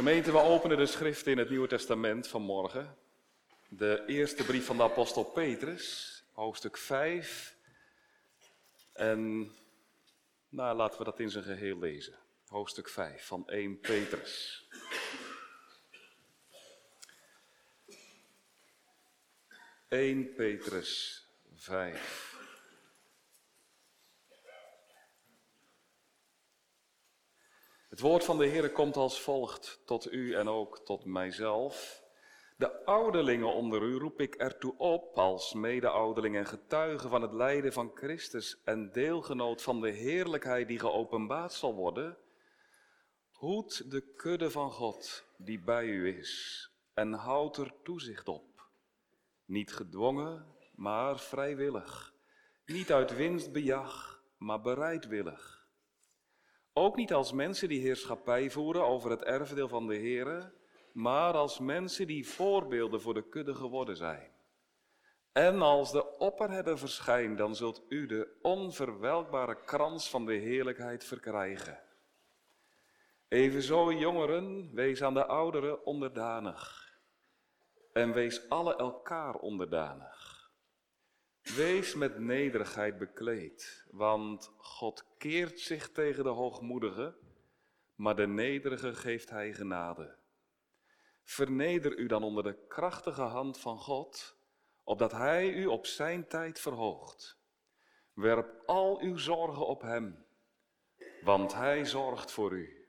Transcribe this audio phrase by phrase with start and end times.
[0.00, 2.96] Gemeente, we openen de schrift in het Nieuwe Testament vanmorgen.
[3.68, 7.56] De eerste brief van de apostel Petrus, hoofdstuk 5.
[8.92, 9.52] En
[10.48, 12.18] nou, laten we dat in zijn geheel lezen.
[12.46, 14.66] Hoofdstuk 5 van 1 Petrus.
[19.88, 21.24] Eén Petrus
[21.54, 22.29] 5.
[28.00, 32.04] Het woord van de Heer komt als volgt tot u en ook tot mijzelf.
[32.56, 37.72] De ouderlingen onder u roep ik ertoe op, als mede-ouderling en getuige van het lijden
[37.72, 42.18] van Christus en deelgenoot van de heerlijkheid die geopenbaard zal worden.
[43.30, 48.70] Hoed de kudde van God die bij u is en houd er toezicht op.
[49.44, 52.14] Niet gedwongen, maar vrijwillig.
[52.64, 55.59] Niet uit winstbejag, maar bereidwillig
[56.80, 60.52] ook niet als mensen die heerschappij voeren over het erfdeel van de Here,
[60.92, 64.30] maar als mensen die voorbeelden voor de kudde geworden zijn.
[65.32, 71.78] En als de opperherder verschijnt, dan zult u de onverwelkbare krans van de heerlijkheid verkrijgen.
[73.28, 76.92] Evenzo, jongeren, wees aan de ouderen onderdanig.
[77.92, 80.39] En wees alle elkaar onderdanig.
[81.42, 87.16] Wees met nederigheid bekleed, want God keert zich tegen de hoogmoedige,
[87.94, 90.16] maar de nederige geeft hij genade.
[91.22, 94.36] Verneder u dan onder de krachtige hand van God,
[94.84, 97.38] opdat hij u op zijn tijd verhoogt.
[98.12, 100.24] Werp al uw zorgen op hem,
[101.22, 102.88] want hij zorgt voor u.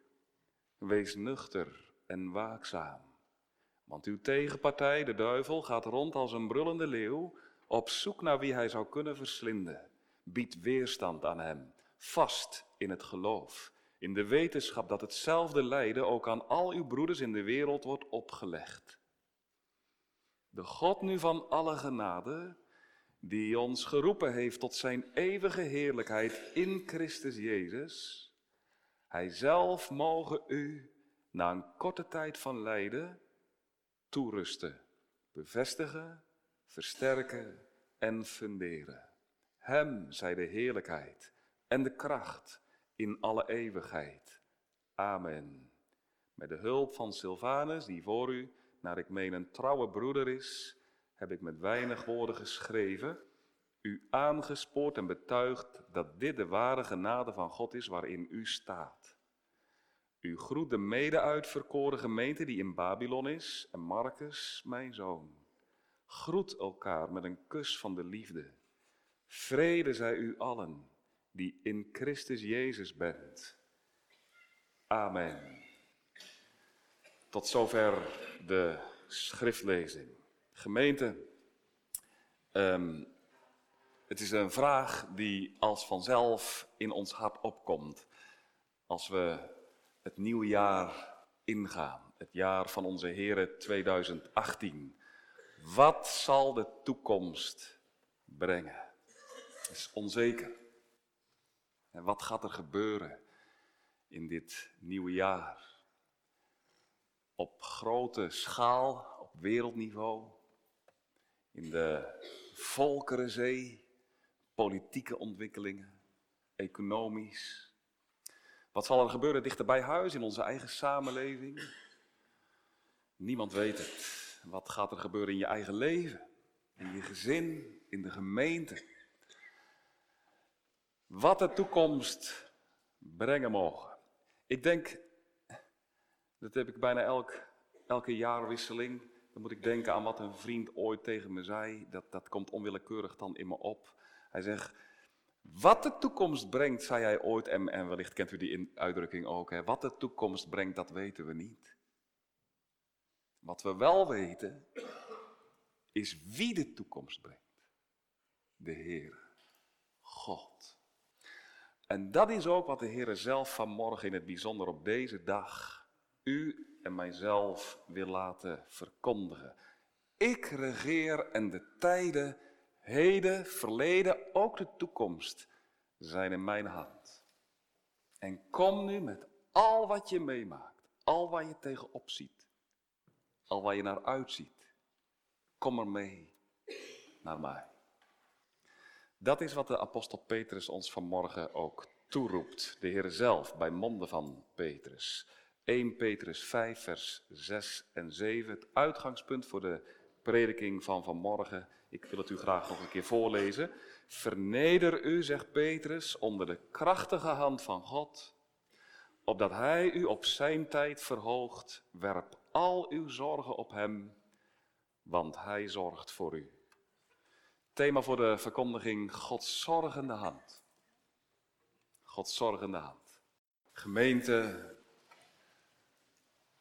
[0.77, 3.02] Wees nuchter en waakzaam,
[3.83, 7.39] want uw tegenpartij, de duivel, gaat rond als een brullende leeuw
[7.72, 9.89] op zoek naar wie hij zou kunnen verslinden.
[10.23, 16.28] Bied weerstand aan hem, vast in het geloof, in de wetenschap dat hetzelfde lijden ook
[16.28, 19.00] aan al uw broeders in de wereld wordt opgelegd.
[20.50, 22.58] De God nu van alle genade,
[23.19, 28.28] die ons geroepen heeft tot zijn eeuwige heerlijkheid in Christus Jezus,
[29.07, 30.91] hij zelf mogen u
[31.29, 33.22] na een korte tijd van lijden
[34.09, 34.81] toerusten,
[35.31, 36.23] bevestigen
[36.72, 37.59] versterken
[37.98, 39.09] en funderen.
[39.58, 41.34] Hem zij de heerlijkheid
[41.68, 42.62] en de kracht
[42.96, 44.40] in alle eeuwigheid.
[44.96, 45.72] Amen.
[46.34, 50.78] Met de hulp van Silvanus, die voor u, naar ik meen een trouwe broeder is,
[51.16, 53.20] heb ik met weinig woorden geschreven,
[53.82, 59.18] u aangespoord en betuigd dat dit de ware genade van God is waarin u staat.
[60.20, 65.41] U groet de mede-uitverkoren gemeente die in Babylon is en Marcus, mijn zoon.
[66.11, 68.53] Groet elkaar met een kus van de liefde.
[69.27, 70.89] Vrede zij u allen
[71.31, 73.57] die in Christus Jezus bent.
[74.88, 75.63] Amen.
[77.29, 80.09] Tot zover de schriftlezing.
[80.51, 81.16] Gemeente,
[82.51, 83.07] um,
[84.05, 88.07] het is een vraag die als vanzelf in ons hart opkomt
[88.85, 89.39] als we
[90.01, 92.13] het nieuwe jaar ingaan.
[92.17, 95.00] Het jaar van onze Here 2018.
[95.63, 97.79] Wat zal de toekomst
[98.25, 98.89] brengen?
[99.61, 100.59] Het is onzeker.
[101.91, 103.19] En wat gaat er gebeuren
[104.07, 105.79] in dit nieuwe jaar?
[107.35, 110.31] Op grote schaal, op wereldniveau,
[111.51, 112.19] in de
[112.53, 113.85] volkerenzee,
[114.53, 116.01] politieke ontwikkelingen,
[116.55, 117.73] economisch.
[118.72, 121.73] Wat zal er gebeuren dichter bij huis, in onze eigen samenleving?
[123.16, 124.31] Niemand weet het.
[124.44, 126.28] Wat gaat er gebeuren in je eigen leven,
[126.78, 128.84] in je gezin, in de gemeente?
[131.07, 132.52] Wat de toekomst
[132.97, 133.97] brengen mogen.
[134.47, 134.97] Ik denk,
[136.38, 137.44] dat heb ik bijna elk,
[137.88, 139.02] elke jaarwisseling.
[139.34, 141.88] Dan moet ik denken aan wat een vriend ooit tegen me zei.
[141.90, 143.94] Dat, dat komt onwillekeurig dan in me op.
[144.31, 144.73] Hij zegt,
[145.41, 149.50] wat de toekomst brengt, zei hij ooit, en, en wellicht kent u die uitdrukking ook.
[149.50, 151.71] Hè, wat de toekomst brengt, dat weten we niet.
[153.41, 154.67] Wat we wel weten,
[155.91, 157.41] is wie de toekomst brengt.
[158.55, 159.20] De Heer,
[159.99, 160.78] God.
[161.88, 165.85] En dat is ook wat de Heer zelf vanmorgen in het bijzonder op deze dag
[166.23, 169.55] u en mijzelf wil laten verkondigen.
[170.17, 172.38] Ik regeer en de tijden,
[172.78, 175.47] heden, verleden, ook de toekomst
[175.97, 177.23] zijn in mijn hand.
[178.17, 182.41] En kom nu met al wat je meemaakt, al waar je tegenop ziet
[183.52, 184.52] al waar je naar uitziet.
[185.58, 186.34] Kom er mee
[187.22, 187.66] naar mij.
[189.18, 192.78] Dat is wat de apostel Petrus ons vanmorgen ook toeroept.
[192.80, 195.28] De Heer zelf bij monden van Petrus.
[195.64, 198.52] 1 Petrus 5, vers 6 en 7.
[198.52, 201.68] Het uitgangspunt voor de prediking van vanmorgen.
[201.90, 203.72] Ik wil het u graag nog een keer voorlezen.
[204.08, 208.36] Verneder u, zegt Petrus, onder de krachtige hand van God,
[209.24, 211.84] opdat Hij u op Zijn tijd verhoogt.
[211.92, 214.14] Werp al uw zorgen op Hem,
[215.02, 216.52] want Hij zorgt voor u.
[217.74, 220.64] Thema voor de verkondiging: Gods zorgende hand.
[222.03, 223.22] Gods zorgende hand.
[223.72, 224.70] Gemeente,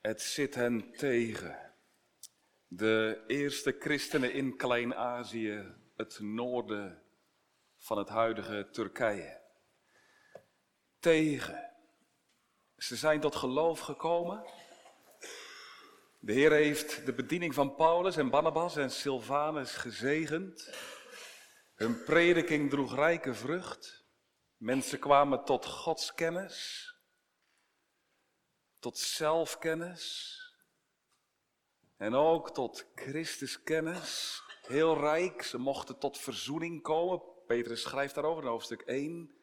[0.01, 1.75] het zit hen tegen.
[2.67, 7.03] De eerste christenen in Klein-Azië, het noorden
[7.77, 9.41] van het huidige Turkije.
[10.99, 11.71] Tegen.
[12.77, 14.45] Ze zijn tot geloof gekomen.
[16.23, 20.71] De Heer heeft de bediening van Paulus en Barnabas en Silvanus gezegend.
[21.75, 24.05] Hun prediking droeg rijke vrucht.
[24.57, 26.89] Mensen kwamen tot Gods kennis,
[28.79, 30.37] tot zelfkennis
[31.97, 34.43] en ook tot Christus kennis.
[34.67, 37.23] Heel rijk, ze mochten tot verzoening komen.
[37.47, 39.35] Petrus schrijft daarover in hoofdstuk 1.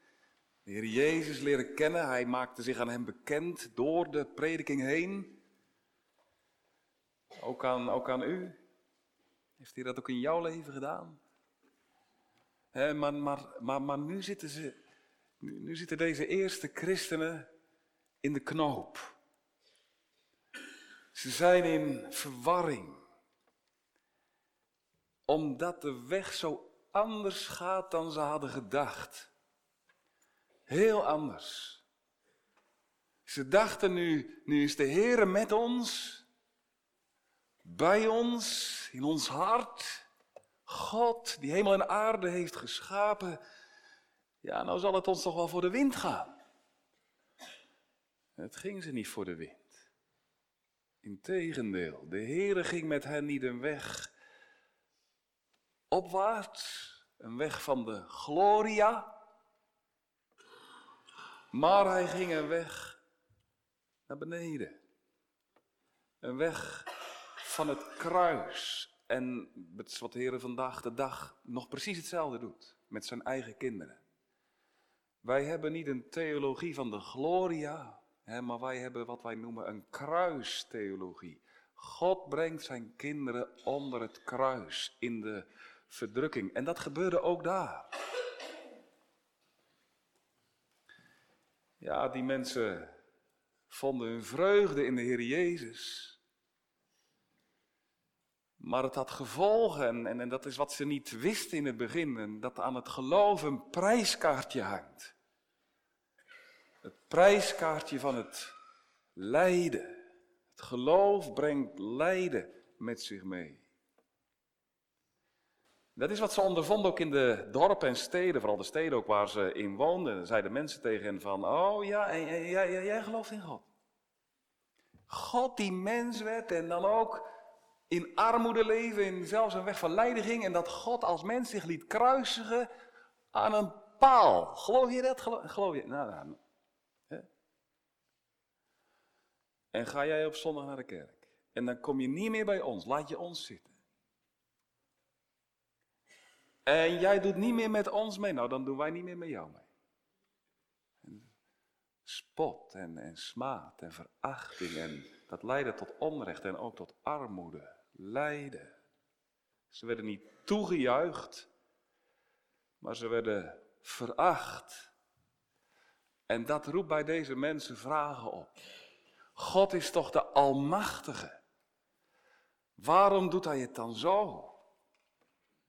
[0.64, 5.37] De Heer Jezus leren kennen, hij maakte zich aan hem bekend door de prediking heen.
[7.42, 8.56] Ook aan, ook aan u.
[9.58, 11.22] Heeft hij dat ook in jouw leven gedaan?
[12.72, 13.14] maar,
[13.60, 14.76] maar, maar, nu, zitten ze,
[15.38, 17.50] nu, zitten deze eerste christenen
[18.20, 19.16] in de knoop.
[21.12, 22.96] Ze zijn in verwarring.
[25.26, 29.32] Omdat de weg zo anders gaat dan ze hadden gedacht.
[30.64, 31.82] Heel anders.
[33.24, 36.17] Ze dachten nu, nu is de Heere met ons,
[37.70, 40.06] bij ons, in ons hart.
[40.64, 43.40] God, die hemel en aarde heeft geschapen.
[44.40, 46.42] Ja, nou zal het ons toch wel voor de wind gaan.
[48.34, 49.92] Het ging ze niet voor de wind.
[51.00, 54.14] Integendeel, de Heere ging met hen niet een weg
[55.88, 59.16] opwaarts, een weg van de gloria,
[61.52, 63.02] maar hij ging een weg
[64.08, 64.80] naar beneden.
[66.20, 66.84] Een weg
[67.58, 68.92] van het kruis.
[69.06, 73.24] En het is wat de Heer vandaag de dag nog precies hetzelfde doet met zijn
[73.24, 74.00] eigen kinderen.
[75.20, 79.68] Wij hebben niet een theologie van de gloria, hè, maar wij hebben wat wij noemen
[79.68, 81.42] een kruistheologie.
[81.74, 85.46] God brengt zijn kinderen onder het kruis in de
[85.88, 86.54] verdrukking.
[86.54, 87.86] En dat gebeurde ook daar.
[91.78, 92.90] Ja, die mensen
[93.68, 96.17] vonden hun vreugde in de Heer Jezus.
[98.58, 102.40] Maar het had gevolgen en, en, dat is wat ze niet wisten in het begin.
[102.40, 105.16] Dat aan het geloof een prijskaartje hangt.
[106.82, 108.54] Het prijskaartje van het
[109.14, 109.96] lijden.
[110.52, 113.66] Het geloof brengt lijden met zich mee.
[115.94, 119.08] Dat is wat ze ondervonden ook in de dorpen en steden, vooral de steden ook
[119.08, 120.28] waar ze in woonden.
[120.28, 123.62] Zeiden mensen tegen hen van, oh ja, jij, jij gelooft in God.
[125.06, 127.37] God die mens werd en dan ook
[127.88, 131.88] in armoede leven, in zelfs een weg van en dat God als mens zich liet
[131.88, 132.70] kruisigen
[133.32, 134.56] aan een paal.
[134.56, 135.22] Geloof je dat?
[135.22, 135.88] Geloof, je?
[135.88, 136.36] Nou, nou?
[139.70, 141.28] En ga jij op zondag naar de kerk.
[141.54, 143.74] En dan kom je niet meer bij ons, laat je ons zitten.
[146.64, 149.30] En jij doet niet meer met ons mee, nou dan doen wij niet meer met
[149.30, 149.66] jou mee.
[152.04, 158.76] spot en, smaad en verachting en dat leidde tot onrecht en ook tot armoede lijden.
[159.70, 161.50] Ze werden niet toegejuicht,
[162.78, 164.92] maar ze werden veracht.
[166.26, 168.50] En dat roept bij deze mensen vragen op.
[169.34, 171.42] God is toch de Almachtige?
[172.74, 174.50] Waarom doet Hij het dan zo?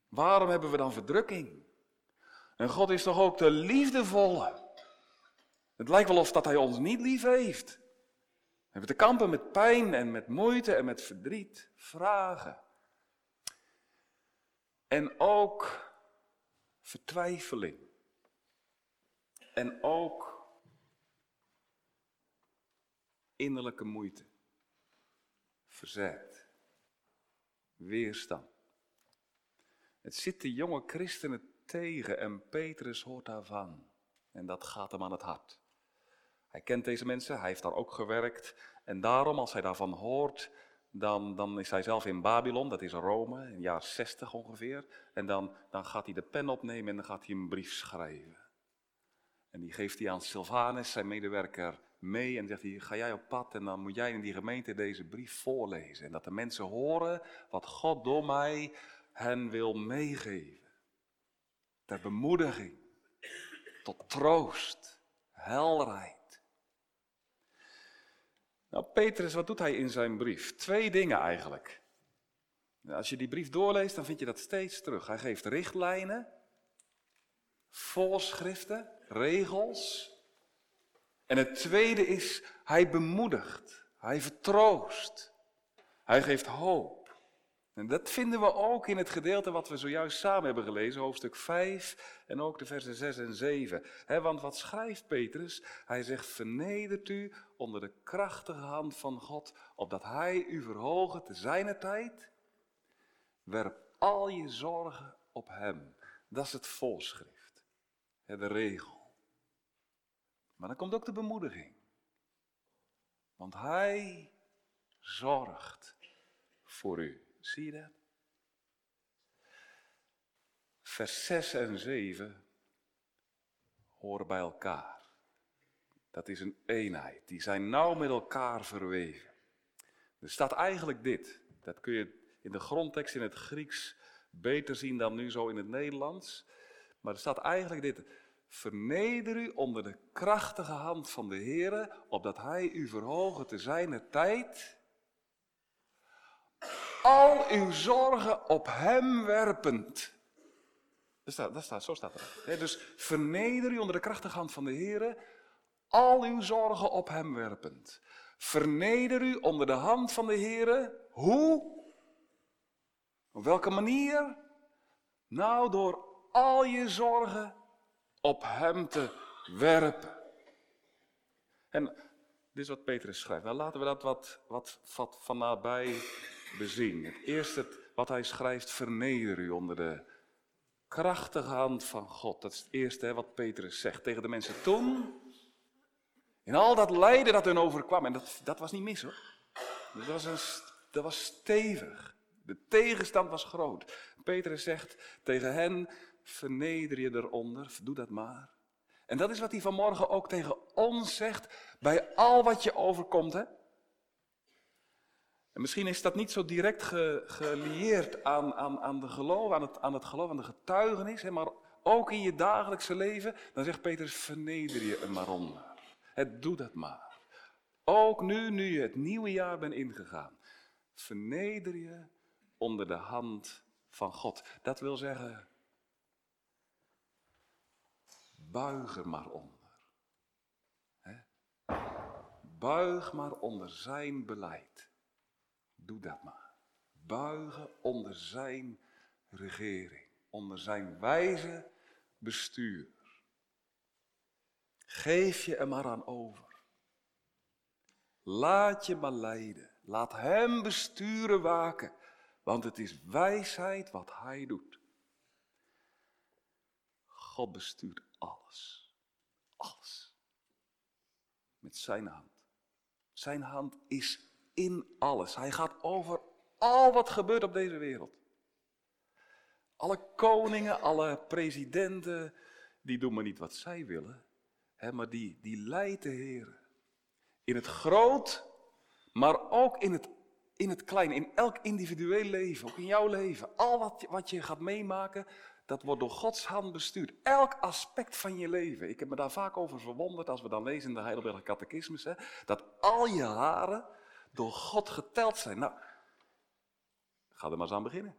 [0.09, 1.67] Waarom hebben we dan verdrukking?
[2.57, 4.67] En God is toch ook de liefdevolle?
[5.77, 7.81] Het lijkt wel of dat Hij ons niet lief heeft.
[8.79, 12.61] Hebben te kampen met pijn en met moeite en met verdriet, vragen.
[14.89, 15.91] En ook
[16.81, 17.79] vertwijfeling.
[19.55, 20.47] En ook
[23.37, 24.27] innerlijke moeite.
[25.67, 26.49] Verzet.
[27.77, 28.51] Weerstand.
[30.01, 33.89] Het zit de jonge christenen tegen en Petrus hoort daarvan.
[34.33, 35.58] En dat gaat hem aan het hart.
[36.51, 38.55] Hij kent deze mensen, hij heeft daar ook gewerkt.
[38.85, 40.51] En daarom, als hij daarvan hoort,
[40.91, 44.85] dan, dan is hij zelf in Babylon, dat is Rome, in het jaar 60 ongeveer.
[45.15, 48.37] En dan, dan gaat hij de pen opnemen en dan gaat hij een brief schrijven.
[49.51, 53.29] En die geeft hij aan Silvanus, zijn medewerker mee en zegt hij, ga jij op
[53.29, 56.07] pad en dan moet jij in die gemeente deze brief voorlezen.
[56.07, 58.75] En dat de mensen horen wat God door mij
[59.13, 60.67] hen wil meegeven.
[61.85, 62.79] Ter bemoediging,
[63.83, 65.01] tot troost,
[65.33, 66.18] helderheid.
[68.71, 70.57] Nou, Petrus, wat doet hij in zijn brief?
[70.57, 71.83] Twee dingen eigenlijk.
[72.89, 75.07] Als je die brief doorleest, dan vind je dat steeds terug.
[75.07, 76.33] Hij geeft richtlijnen,
[77.71, 80.13] voorschriften, regels.
[81.27, 85.33] En het tweede is, hij bemoedigt, hij vertroost,
[86.05, 86.98] hij geeft hoop.
[87.79, 91.37] En dat vinden we ook in het gedeelte wat we zojuist samen hebben gelezen, hoofdstuk
[91.37, 93.83] 5 en ook de versen 6 en 7.
[94.07, 95.63] want wat schrijft Petrus?
[95.87, 101.35] Hij zegt, vernedert u onder de krachtige hand van God, opdat hij u verhogen te
[101.35, 102.31] zijner tijd.
[103.43, 105.95] Werp al je zorgen op hem.
[106.29, 107.65] Dat is het voorschrift,
[108.27, 109.11] de regel.
[110.57, 111.73] Maar dan komt ook de bemoediging.
[113.37, 114.31] Want hij
[115.01, 115.97] zorgt
[116.65, 117.28] voor u.
[117.41, 117.91] Zie je dat?
[120.83, 122.45] Vers 6 en 7
[123.99, 124.99] horen bij elkaar.
[126.11, 127.23] Dat is een eenheid.
[127.27, 129.31] Die zijn nauw met elkaar verweven.
[130.21, 131.41] Er staat eigenlijk dit.
[131.61, 133.97] Dat kun je in de grondtekst in het Grieks
[134.31, 136.47] beter zien dan nu zo in het Nederlands.
[137.01, 138.03] Maar er staat eigenlijk dit.
[138.49, 144.09] Verneder u onder de krachtige hand van de Heer, opdat Hij u verhogen te zijner
[144.11, 144.78] tijd
[147.03, 150.13] al uw zorgen op hem werpend.
[151.25, 152.13] Dat staat, dat staat, zo staat
[152.45, 152.59] het.
[152.61, 155.17] dus verneder u onder de krachtige hand van de Heer,
[155.89, 158.01] al uw zorgen op hem werpend.
[158.39, 160.93] Verneder u onder de hand van de Heer.
[161.11, 161.77] Hoe?
[163.33, 164.37] Op welke manier?
[165.27, 167.55] Nou, door al je zorgen
[168.21, 169.09] op hem te
[169.53, 170.17] werpen.
[171.69, 171.85] En
[172.53, 173.45] dit is wat Petrus schrijft.
[173.45, 176.01] Nou, laten we dat wat, wat, wat van nabij
[176.59, 177.05] bezien.
[177.05, 180.03] Het eerste wat hij schrijft, verneder u onder de
[180.89, 182.43] krachtige hand van God.
[182.43, 185.15] Dat is het eerste hè, wat Petrus zegt tegen de mensen toen.
[186.45, 188.07] In al dat lijden dat hun overkwam.
[188.07, 189.37] En dat, dat was niet mis hoor.
[189.95, 190.39] Dat was, een,
[190.91, 192.17] dat was stevig.
[192.45, 194.13] De tegenstand was groot.
[194.25, 195.89] Petrus zegt tegen hen,
[196.23, 198.57] verneder je eronder, doe dat maar.
[199.07, 203.33] En dat is wat hij vanmorgen ook tegen ons zegt, bij al wat je overkomt.
[203.33, 203.43] Hè?
[205.59, 209.63] En misschien is dat niet zo direct ge, gelieerd aan, aan, aan, de geloof, aan,
[209.63, 211.49] het, aan het geloof, aan de getuigenis, hè, maar
[211.83, 215.65] ook in je dagelijkse leven, dan zegt Petrus, verneder je er maar onder.
[216.15, 217.21] Het doe dat maar.
[217.85, 220.39] Ook nu, nu je het nieuwe jaar bent ingegaan,
[220.95, 222.07] verneder je
[222.57, 224.43] onder de hand van God.
[224.63, 225.49] Dat wil zeggen,
[228.37, 229.81] buig er maar onder.
[232.43, 234.88] Buig maar onder zijn beleid.
[235.89, 236.55] Doe dat maar.
[236.93, 238.81] Buigen onder zijn
[239.29, 241.71] regering, onder zijn wijze
[242.19, 242.89] bestuur.
[244.87, 246.63] Geef je er maar aan over.
[248.23, 249.75] Laat je maar leiden.
[249.83, 251.93] Laat hem besturen waken,
[252.43, 254.81] want het is wijsheid wat hij doet.
[257.07, 258.93] God bestuurt alles.
[259.57, 260.15] Alles.
[261.59, 262.33] Met zijn hand.
[263.13, 264.28] Zijn hand is
[264.59, 265.37] in alles.
[265.37, 266.21] Hij gaat over
[266.59, 268.11] al wat gebeurt op deze wereld.
[269.77, 272.35] Alle koningen, alle presidenten,
[272.83, 274.25] die doen maar niet wat zij willen,
[274.75, 276.61] hè, maar die, die leidt de Heer.
[277.45, 278.47] In het groot,
[279.13, 280.09] maar ook in het,
[280.57, 283.57] in het klein, in elk individueel leven, ook in jouw leven.
[283.57, 285.27] Al wat, wat je gaat meemaken,
[285.67, 287.13] dat wordt door Gods hand bestuurd.
[287.23, 288.89] Elk aspect van je leven.
[288.89, 292.05] Ik heb me daar vaak over verwonderd als we dan lezen in de Heidelberger Catechismus,
[292.05, 292.13] hè,
[292.45, 293.85] dat al je haren,
[294.33, 295.59] door God geteld zijn.
[295.59, 295.73] Nou,
[297.33, 298.19] ga er maar eens aan beginnen.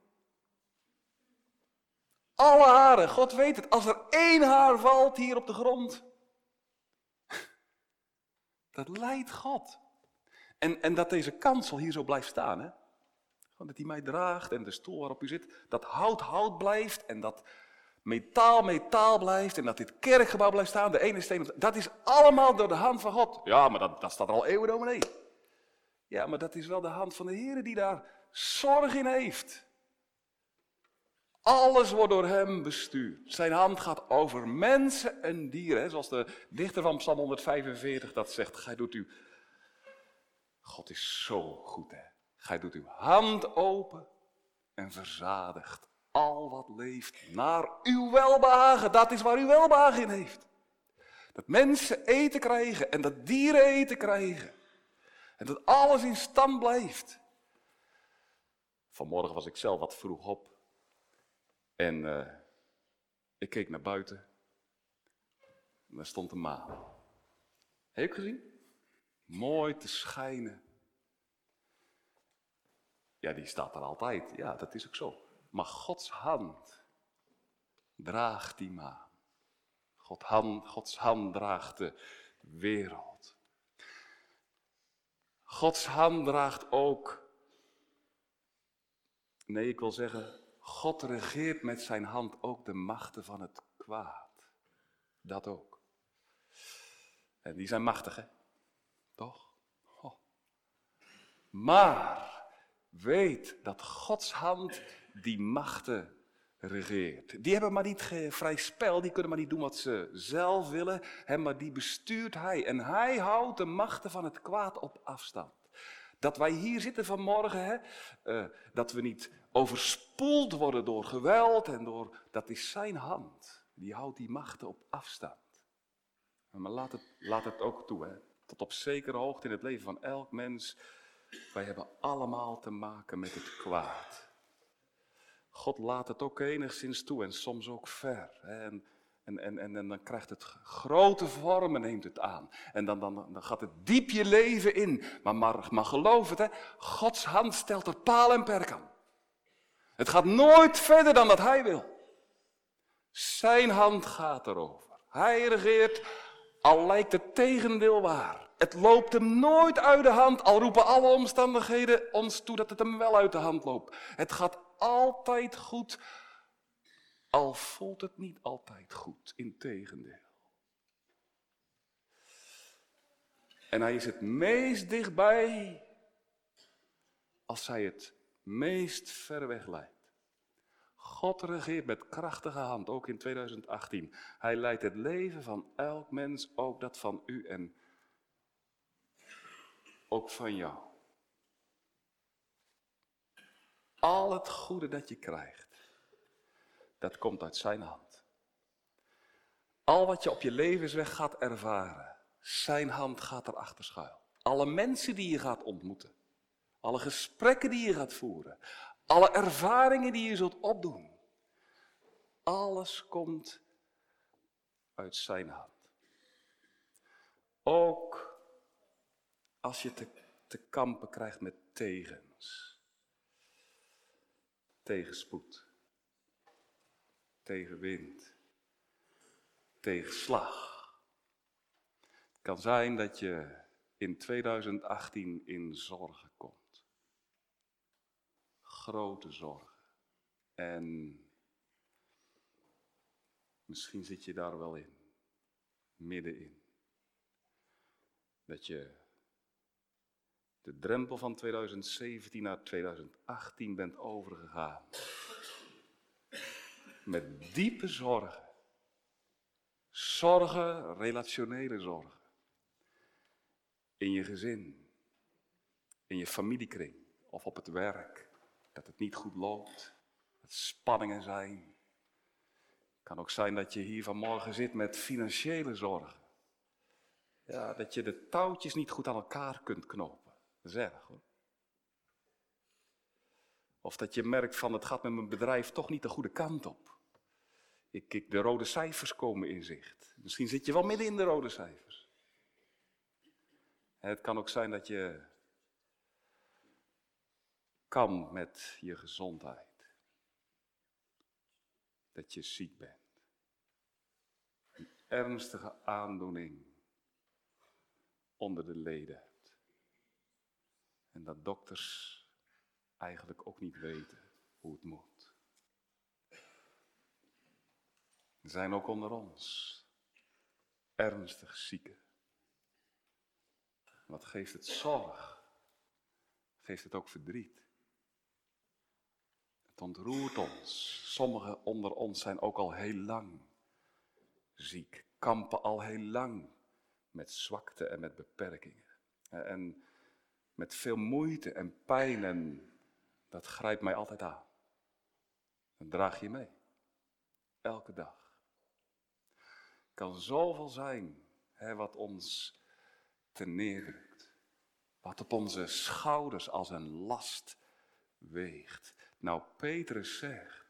[2.36, 3.70] Alle haren, God weet het.
[3.70, 6.04] Als er één haar valt hier op de grond,
[8.72, 9.80] dat leidt God.
[10.58, 12.70] En, en dat deze kansel hier zo blijft staan, hè?
[13.58, 17.20] Dat hij mij draagt en de stoel waarop u zit, dat hout hout blijft en
[17.20, 17.44] dat
[18.02, 22.56] metaal metaal blijft en dat dit kerkgebouw blijft staan, de ene steen, dat is allemaal
[22.56, 23.42] door de hand van God.
[23.44, 25.00] Ja, maar dat, dat staat er al eeuwen dominee.
[26.10, 29.68] Ja, maar dat is wel de hand van de Heer die daar zorg in heeft.
[31.42, 33.34] Alles wordt door hem bestuurd.
[33.34, 35.90] Zijn hand gaat over mensen en dieren.
[35.90, 38.58] Zoals de dichter van Psalm 145 dat zegt.
[38.58, 39.08] Gij doet u.
[40.62, 42.04] God is zo goed, hè.
[42.36, 44.08] Gij doet uw hand open
[44.74, 48.92] en verzadigt al wat leeft naar uw welbehagen.
[48.92, 50.48] Dat is waar u welbehagen in heeft.
[51.34, 54.54] Dat mensen eten krijgen en dat dieren eten krijgen.
[55.40, 57.20] En dat alles in stand blijft.
[58.90, 60.58] Vanmorgen was ik zelf wat vroeg op.
[61.76, 62.28] En uh,
[63.38, 64.28] ik keek naar buiten.
[65.90, 66.94] En daar stond de maan.
[67.92, 68.62] Heb je gezien?
[69.26, 70.64] Mooi te schijnen.
[73.20, 74.36] Ja, die staat er altijd.
[74.36, 75.30] Ja, dat is ook zo.
[75.50, 76.84] Maar Gods hand
[77.96, 79.08] draagt die maan.
[79.96, 81.94] God hand, Gods hand draagt de
[82.40, 83.09] wereld.
[85.50, 87.30] Gods hand draagt ook.
[89.46, 94.52] Nee, ik wil zeggen, God regeert met zijn hand ook de machten van het kwaad.
[95.22, 95.82] Dat ook.
[97.42, 98.24] En die zijn machtig, hè?
[99.16, 99.50] Toch?
[101.50, 102.32] Maar
[102.90, 104.82] weet dat Gods hand
[105.14, 106.19] die machten
[106.60, 107.44] regeert.
[107.44, 111.02] Die hebben maar niet vrij spel, die kunnen maar niet doen wat ze zelf willen,
[111.38, 112.66] maar die bestuurt hij.
[112.66, 115.54] En hij houdt de machten van het kwaad op afstand.
[116.20, 117.78] Dat wij hier zitten vanmorgen, hè,
[118.24, 123.64] uh, dat we niet overspoeld worden door geweld en door, dat is zijn hand.
[123.74, 125.38] Die houdt die machten op afstand.
[126.52, 128.16] Maar laat het, laat het ook toe, hè.
[128.46, 130.78] tot op zekere hoogte in het leven van elk mens.
[131.54, 134.29] Wij hebben allemaal te maken met het kwaad.
[135.60, 138.40] God laat het ook enigszins toe en soms ook ver.
[138.42, 138.84] En,
[139.24, 142.50] en, en, en, en, dan krijgt het grote vormen, neemt het aan.
[142.74, 145.04] En dan, dan, dan gaat het diep je leven in.
[145.24, 145.36] Maar,
[145.70, 146.48] maar, geloof het, hè,
[146.78, 148.92] Gods hand stelt er paal en perk aan.
[149.96, 151.98] Het gaat nooit verder dan dat hij wil.
[153.12, 155.00] Zijn hand gaat erover.
[155.08, 156.08] Hij regeert,
[156.62, 158.49] al lijkt het tegendeel waar.
[158.60, 162.80] Het loopt hem nooit uit de hand, al roepen alle omstandigheden ons toe dat het
[162.80, 163.96] hem wel uit de hand loopt.
[164.16, 166.00] Het gaat altijd goed,
[167.30, 170.28] al voelt het niet altijd goed, integendeel.
[173.70, 175.84] En hij is het meest dichtbij
[177.46, 178.14] als hij het
[178.44, 180.14] meest ver weg leidt.
[180.96, 184.16] God regeert met krachtige hand, ook in 2018.
[184.40, 187.76] Hij leidt het leven van elk mens, ook dat van u en
[190.10, 190.78] ook van jou.
[194.00, 195.92] Al het goede dat je krijgt,
[196.98, 198.24] dat komt uit zijn hand.
[199.84, 204.18] Al wat je op je levensweg gaat ervaren, zijn hand gaat erachter schuil.
[204.42, 206.14] Alle mensen die je gaat ontmoeten,
[206.80, 208.60] alle gesprekken die je gaat voeren,
[209.06, 211.18] alle ervaringen die je zult opdoen,
[212.44, 213.62] alles komt
[214.96, 215.74] uit zijn hand.
[217.64, 218.29] Ook
[219.60, 220.08] als je te,
[220.48, 222.78] te kampen krijgt met tegens.
[224.84, 225.68] Tegenspoed.
[227.44, 228.36] Tegenwind.
[229.80, 230.68] Tegenslag.
[232.00, 233.58] Het kan zijn dat je
[233.98, 236.86] in 2018 in zorgen komt.
[238.62, 239.84] Grote zorgen.
[240.54, 241.18] En
[243.66, 244.98] misschien zit je daar wel in.
[245.96, 246.62] Middenin.
[248.46, 248.99] Dat je
[250.62, 254.82] de drempel van 2017 naar 2018 bent overgegaan.
[257.06, 258.48] Met diepe zorgen.
[259.92, 262.20] Zorgen, relationele zorgen.
[263.98, 264.90] In je gezin,
[266.08, 266.96] in je familiekring
[267.30, 268.30] of op het werk.
[268.74, 269.94] Dat het niet goed loopt,
[270.42, 271.76] dat spanningen zijn.
[272.94, 276.20] Het kan ook zijn dat je hier vanmorgen zit met financiële zorgen.
[277.46, 280.29] Ja, dat je de touwtjes niet goed aan elkaar kunt knopen.
[280.76, 281.22] Erg hoor.
[283.82, 286.66] Of dat je merkt van het gaat met mijn bedrijf toch niet de goede kant
[286.66, 286.98] op.
[287.90, 290.14] Ik, ik, de rode cijfers komen in zicht.
[290.18, 292.10] Misschien zit je wel midden in de rode cijfers.
[294.00, 295.28] het kan ook zijn dat je
[297.88, 299.94] kan met je gezondheid.
[302.12, 302.98] Dat je ziek bent.
[304.72, 306.66] Een ernstige aandoening
[308.38, 309.29] onder de leden.
[311.12, 312.18] En dat dokters
[312.98, 314.20] eigenlijk ook niet weten
[314.60, 315.34] hoe het moet.
[318.42, 319.74] Er zijn ook onder ons
[320.96, 321.98] ernstig zieken.
[324.06, 325.44] Wat geeft het zorg?
[326.62, 327.64] Geeft het ook verdriet?
[329.72, 331.02] Het ontroert ons.
[331.14, 333.42] Sommigen onder ons zijn ook al heel lang
[334.54, 336.50] ziek, kampen al heel lang
[337.12, 338.84] met zwakte en met beperkingen.
[339.30, 339.84] En
[340.60, 342.72] met veel moeite en pijn en
[343.30, 344.46] dat grijpt mij altijd aan.
[345.78, 346.50] Dat draag je mee.
[347.62, 348.18] Elke dag.
[349.94, 352.58] kan zoveel zijn hè, wat ons
[353.32, 354.34] ten neerdrukt.
[355.02, 357.58] Wat op onze schouders als een last
[358.18, 358.96] weegt.
[359.18, 360.66] Nou, Petrus zegt,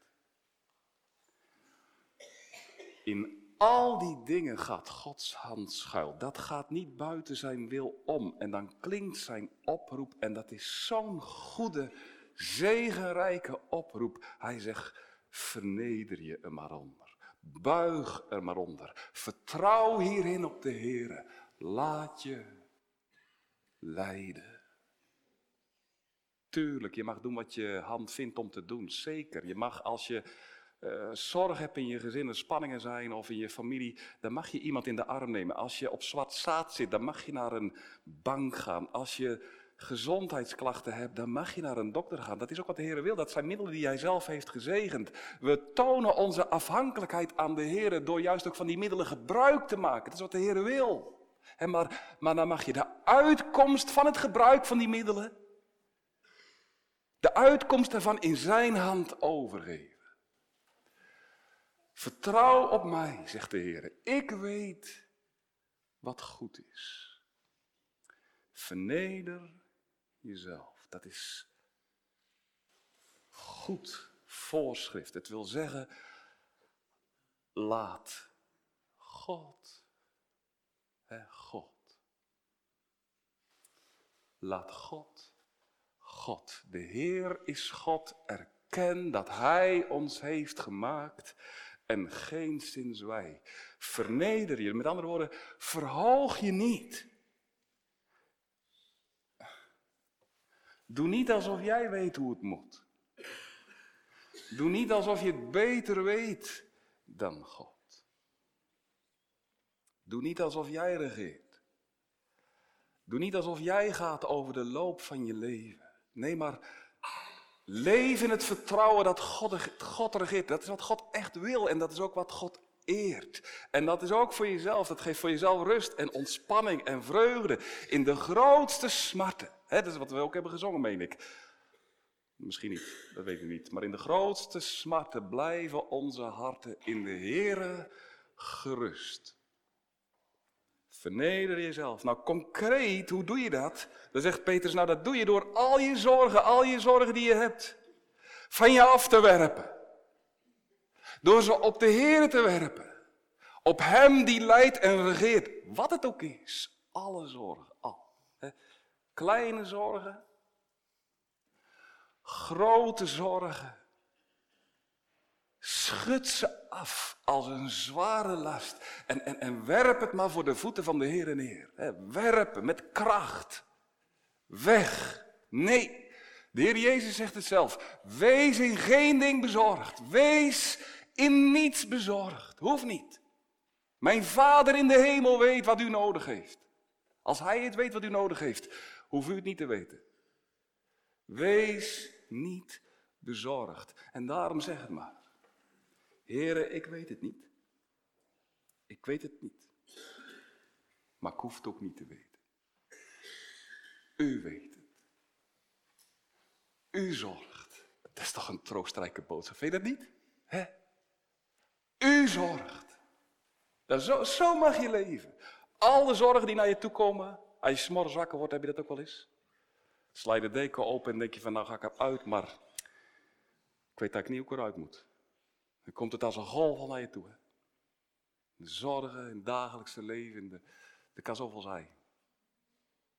[3.04, 6.18] in al die dingen gaat Gods hand schuil.
[6.18, 8.34] Dat gaat niet buiten zijn wil om.
[8.38, 11.92] En dan klinkt zijn oproep en dat is zo'n goede,
[12.34, 14.34] zegenrijke oproep.
[14.38, 17.16] Hij zegt, verneder je er maar onder.
[17.40, 19.08] Buig er maar onder.
[19.12, 21.24] Vertrouw hierin op de Heer.
[21.56, 22.44] Laat je
[23.78, 24.60] leiden.
[26.48, 28.90] Tuurlijk, je mag doen wat je hand vindt om te doen.
[28.90, 29.46] Zeker.
[29.46, 30.22] Je mag als je
[30.80, 34.48] uh, zorg hebt in je gezin, er spanningen zijn of in je familie, dan mag
[34.48, 35.56] je iemand in de arm nemen.
[35.56, 38.92] Als je op zwart zaad zit, dan mag je naar een bank gaan.
[38.92, 42.38] Als je gezondheidsklachten hebt, dan mag je naar een dokter gaan.
[42.38, 43.14] Dat is ook wat de Heer wil.
[43.14, 45.10] Dat zijn middelen die Hij zelf heeft gezegend.
[45.40, 49.76] We tonen onze afhankelijkheid aan de Heer door juist ook van die middelen gebruik te
[49.76, 50.04] maken.
[50.04, 51.18] Dat is wat de Heer wil.
[51.56, 55.32] En maar, maar dan mag je de uitkomst van het gebruik van die middelen,
[57.18, 59.89] de uitkomst daarvan in Zijn hand overgeven.
[62.00, 63.92] Vertrouw op mij, zegt de Heer.
[64.02, 65.08] Ik weet
[65.98, 67.14] wat goed is.
[68.52, 69.62] Verneder
[70.18, 70.86] jezelf.
[70.88, 71.50] Dat is
[73.28, 75.14] goed voorschrift.
[75.14, 75.88] Het wil zeggen,
[77.52, 78.30] laat
[78.96, 79.84] God.
[81.04, 81.98] Hè, God.
[84.38, 85.34] Laat God.
[85.98, 86.64] God.
[86.70, 88.14] De Heer is God.
[88.26, 91.34] Erken dat Hij ons heeft gemaakt
[91.90, 93.40] en geen sinds wij.
[93.78, 97.08] Verneder je, met andere woorden, verhoog je niet.
[100.86, 102.84] Doe niet alsof jij weet hoe het moet.
[104.56, 106.64] Doe niet alsof je het beter weet
[107.04, 108.04] dan God.
[110.02, 111.62] Doe niet alsof jij regeert.
[113.04, 115.90] Doe niet alsof jij gaat over de loop van je leven.
[116.12, 116.79] Nee, maar
[117.72, 120.48] Leef in het vertrouwen dat God, God regeert.
[120.48, 123.66] Dat is wat God echt wil en dat is ook wat God eert.
[123.70, 124.88] En dat is ook voor jezelf.
[124.88, 129.50] Dat geeft voor jezelf rust en ontspanning en vreugde in de grootste smarten.
[129.68, 131.38] dat is wat we ook hebben gezongen, meen ik.
[132.36, 133.70] Misschien niet, dat weet ik niet.
[133.70, 137.90] Maar in de grootste smarten blijven onze harten in de Here
[138.34, 139.39] gerust.
[141.00, 142.04] Verneder jezelf.
[142.04, 143.88] Nou, concreet, hoe doe je dat?
[144.12, 147.28] Dan zegt Petrus, nou dat doe je door al je zorgen, al je zorgen die
[147.28, 147.78] je hebt,
[148.48, 149.70] van je af te werpen.
[151.20, 152.94] Door ze op de Heer te werpen.
[153.62, 155.50] Op Hem die leidt en regeert.
[155.64, 156.80] Wat het ook is.
[156.92, 157.98] Alle zorgen, al.
[159.14, 160.24] Kleine zorgen.
[162.22, 163.79] Grote zorgen.
[165.62, 169.02] Schud ze af als een zware last.
[169.06, 171.70] En, en, en werp het maar voor de voeten van de Heer neer.
[172.08, 173.64] Werpen met kracht.
[174.46, 175.24] Weg.
[175.48, 176.08] Nee.
[176.50, 177.98] De Heer Jezus zegt het zelf.
[178.18, 180.08] Wees in geen ding bezorgd.
[180.08, 180.78] Wees
[181.14, 182.58] in niets bezorgd.
[182.58, 183.20] Hoeft niet.
[183.98, 186.58] Mijn Vader in de hemel weet wat u nodig heeft.
[187.22, 188.74] Als Hij het weet wat u nodig heeft,
[189.08, 190.00] hoeft u het niet te weten.
[191.24, 192.82] Wees niet
[193.18, 193.92] bezorgd.
[194.12, 195.19] En daarom zeg het maar.
[196.30, 197.46] Heren, ik weet het niet.
[198.86, 199.70] Ik weet het niet.
[201.18, 202.38] Maar ik hoef het ook niet te weten.
[204.16, 204.84] U weet het.
[206.90, 207.84] U zorgt.
[208.02, 210.10] Dat is toch een troostrijke boodschap, vind je dat niet?
[211.98, 212.98] U zorgt.
[213.86, 215.34] Zo, zo mag je leven.
[215.78, 218.80] Alle zorgen die naar je toe komen, als je s'morgens wakker wordt, heb je dat
[218.80, 219.28] ook wel eens?
[220.12, 222.58] Sla de deken open en denk je van nou ga ik eruit, maar
[223.92, 225.08] ik weet dat ik niet hoe ik eruit moet.
[225.90, 227.28] Dan komt het als een golf naar je toe.
[227.28, 227.34] Hè?
[228.56, 230.60] De zorgen in het dagelijkse leven, de,
[231.12, 231.86] er kan zoveel.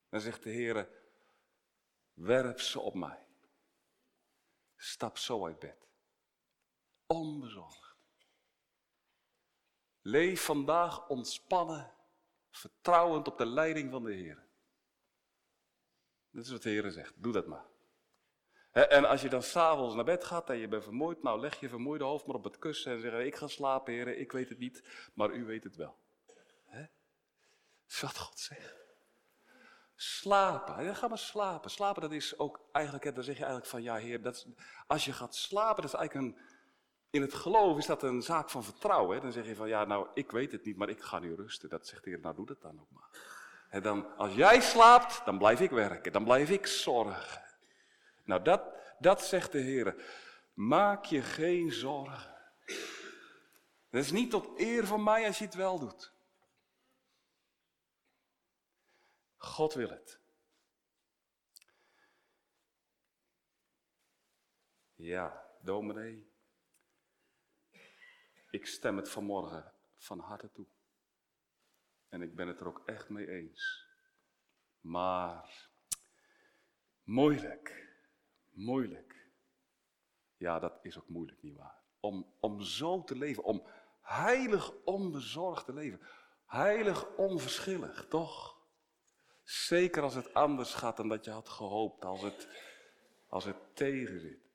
[0.10, 0.90] Dan zegt de Heer,
[2.14, 3.28] werp ze op mij.
[4.76, 5.88] Stap zo uit bed.
[7.06, 7.96] Onbezorgd.
[10.02, 11.94] Leef vandaag ontspannen,
[12.50, 14.48] vertrouwend op de leiding van de Heer.
[16.30, 17.24] Dat is wat de Heer zegt.
[17.24, 17.71] Doe dat maar.
[18.72, 21.70] En als je dan s'avonds naar bed gaat en je bent vermoeid, nou leg je
[21.70, 24.60] vermoeide hoofd maar op het kussen en zeg: Ik ga slapen, heren, ik weet het
[24.60, 25.98] niet, maar u weet het wel.
[26.66, 26.86] He?
[28.02, 28.80] wat God zegt.
[29.96, 31.72] Slapen, ga maar slapen.
[31.72, 34.48] Slapen, dat is ook eigenlijk, dan zeg je eigenlijk van: Ja, Heer, dat
[34.88, 36.50] als je gaat slapen, dat is eigenlijk een.
[37.10, 39.16] In het geloof is dat een zaak van vertrouwen.
[39.16, 39.22] Hè?
[39.22, 41.70] Dan zeg je van: Ja, nou, ik weet het niet, maar ik ga nu rusten.
[41.70, 43.10] Dat zegt de Heer, nou, doe dat dan ook maar.
[43.70, 47.51] En dan, als jij slaapt, dan blijf ik werken, dan blijf ik zorgen.
[48.32, 50.06] Nou, dat, dat zegt de Heer.
[50.54, 52.36] Maak je geen zorgen.
[53.90, 56.14] Het is niet tot eer van mij als je het wel doet.
[59.38, 60.20] God wil het.
[64.96, 66.32] Ja, dominee.
[68.50, 70.68] Ik stem het vanmorgen van harte toe.
[72.10, 73.88] En ik ben het er ook echt mee eens.
[74.80, 75.70] Maar
[77.04, 77.91] moeilijk,
[78.64, 79.30] moeilijk.
[80.38, 81.82] Ja, dat is ook moeilijk, nietwaar?
[82.00, 83.68] Om, om zo te leven, om
[84.02, 86.02] heilig onbezorgd te leven.
[86.46, 88.60] Heilig onverschillig, toch?
[89.44, 92.48] Zeker als het anders gaat dan dat je had gehoopt, als het,
[93.28, 94.50] als het tegen zit.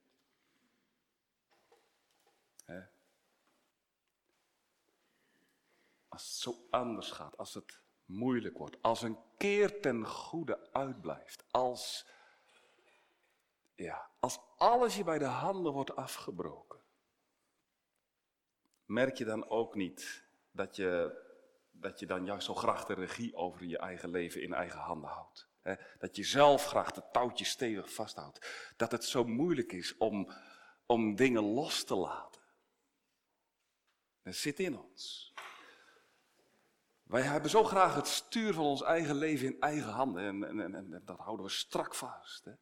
[6.16, 11.44] Als het zo anders gaat, als het moeilijk wordt, als een keer ten goede uitblijft,
[11.50, 12.06] als,
[13.76, 16.80] ja, als alles je bij de handen wordt afgebroken.
[18.84, 21.22] Merk je dan ook niet dat je,
[21.70, 25.10] dat je dan juist zo graag de regie over je eigen leven in eigen handen
[25.10, 25.48] houdt?
[25.98, 28.72] Dat je zelf graag de touwtjes stevig vasthoudt.
[28.76, 30.32] Dat het zo moeilijk is om,
[30.86, 32.42] om dingen los te laten.
[34.22, 35.34] Dat zit in ons.
[37.02, 40.74] Wij hebben zo graag het stuur van ons eigen leven in eigen handen en, en,
[40.74, 42.44] en, dat houden we strak vast.
[42.44, 42.52] Hè?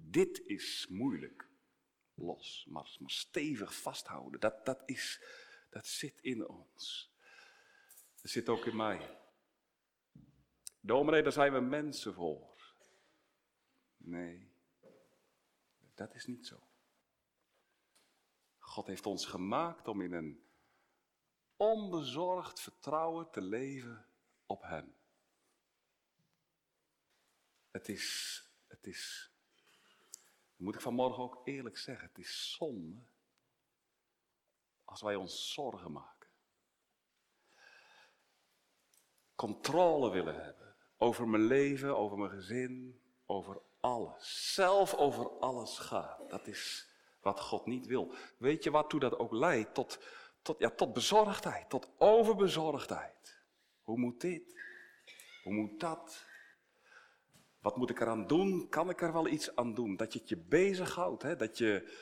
[0.00, 1.48] Dit is moeilijk.
[2.14, 5.22] Los, maar, maar stevig vasthouden, dat, dat, is,
[5.70, 7.12] dat zit in ons.
[8.22, 9.18] Dat zit ook in mij.
[10.80, 12.76] Dominee, daar zijn we mensen voor.
[13.96, 14.52] Nee,
[15.94, 16.68] dat is niet zo.
[18.58, 20.48] God heeft ons gemaakt om in een
[21.56, 24.06] onbezorgd vertrouwen te leven
[24.46, 24.94] op Hem.
[27.70, 29.32] Het is, het is,
[30.58, 33.06] moet ik vanmorgen ook eerlijk zeggen, het is zonde
[34.84, 36.28] als wij ons zorgen maken.
[39.34, 44.54] Controle willen hebben over mijn leven, over mijn gezin, over alles.
[44.54, 46.28] Zelf over alles gaan.
[46.28, 46.90] Dat is
[47.20, 48.14] wat God niet wil.
[48.38, 49.74] Weet je waartoe dat ook leidt?
[49.74, 49.98] Tot,
[50.42, 53.42] tot, ja, tot bezorgdheid, tot overbezorgdheid.
[53.82, 54.60] Hoe moet dit?
[55.42, 56.26] Hoe moet dat?
[57.60, 58.68] Wat moet ik eraan doen?
[58.68, 59.96] Kan ik er wel iets aan doen?
[59.96, 61.36] Dat je het je bezighoudt, hè?
[61.36, 61.98] dat je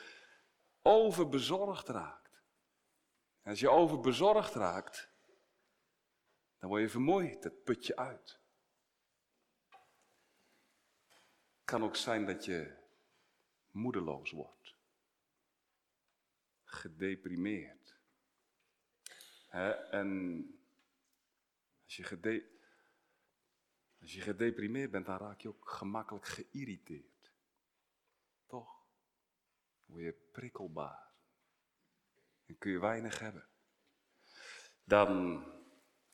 [0.81, 2.41] overbezorgd raakt.
[3.41, 5.09] En als je overbezorgd raakt,
[6.59, 8.39] dan word je vermoeid, het put je uit.
[11.57, 12.75] Het kan ook zijn dat je
[13.71, 14.75] moedeloos wordt,
[16.63, 17.77] gedeprimeerd
[19.91, 20.41] en
[21.83, 22.56] als je, gede
[24.01, 27.31] als je gedeprimeerd bent, dan raak je ook gemakkelijk geïrriteerd.
[28.45, 28.85] Toch?
[29.85, 31.11] Word je prikkelbaar.
[32.45, 33.47] Dan kun je weinig hebben.
[34.83, 35.43] Dan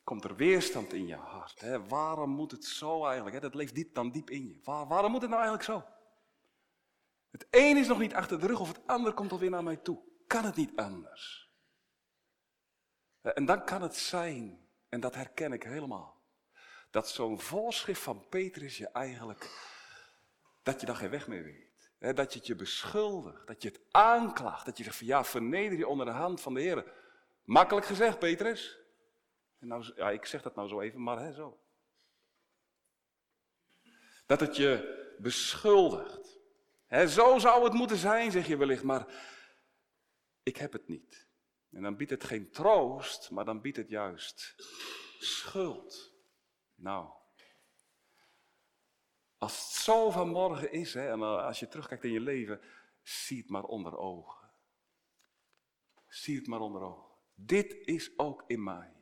[0.04, 1.60] komt er weerstand in je hart.
[1.60, 1.88] Hè?
[1.88, 3.36] Waarom moet het zo eigenlijk?
[3.36, 3.42] Hè?
[3.42, 4.60] Dat leeft diep dan diep in je.
[4.64, 5.86] waarom moet het nou eigenlijk zo?
[7.30, 9.78] Het een is nog niet achter de rug of het ander komt alweer naar mij
[9.78, 10.04] toe.
[10.28, 11.52] Kan het niet anders?
[13.22, 16.13] En dan kan het zijn, en dat herken ik helemaal,
[16.94, 19.50] dat zo'n voorschrift van Petrus je eigenlijk,
[20.64, 22.16] dat je daar geen weg mee weet.
[22.16, 25.78] Dat je het je beschuldigt, dat je het aanklaagt, dat je zegt van ja, verneder
[25.78, 26.94] je onder de hand van de Heer.
[27.44, 28.78] Makkelijk gezegd, Petrus.
[29.60, 31.60] En nou, ja, ik zeg dat nou zo even, maar zo.
[34.26, 36.40] Dat het je beschuldigt.
[37.08, 39.08] Zo zou het moeten zijn, zeg je wellicht, maar
[40.44, 41.28] ik heb het niet.
[41.72, 44.56] En dan biedt het geen troost, maar dan biedt het juist
[45.20, 46.13] schuld.
[46.84, 47.10] Nou,
[49.38, 52.62] als het zo vanmorgen is, hè, en als je terugkijkt in je leven,
[53.02, 54.52] zie het maar onder ogen.
[56.08, 57.18] Zie het maar onder ogen.
[57.36, 58.94] Dit is ook in mij.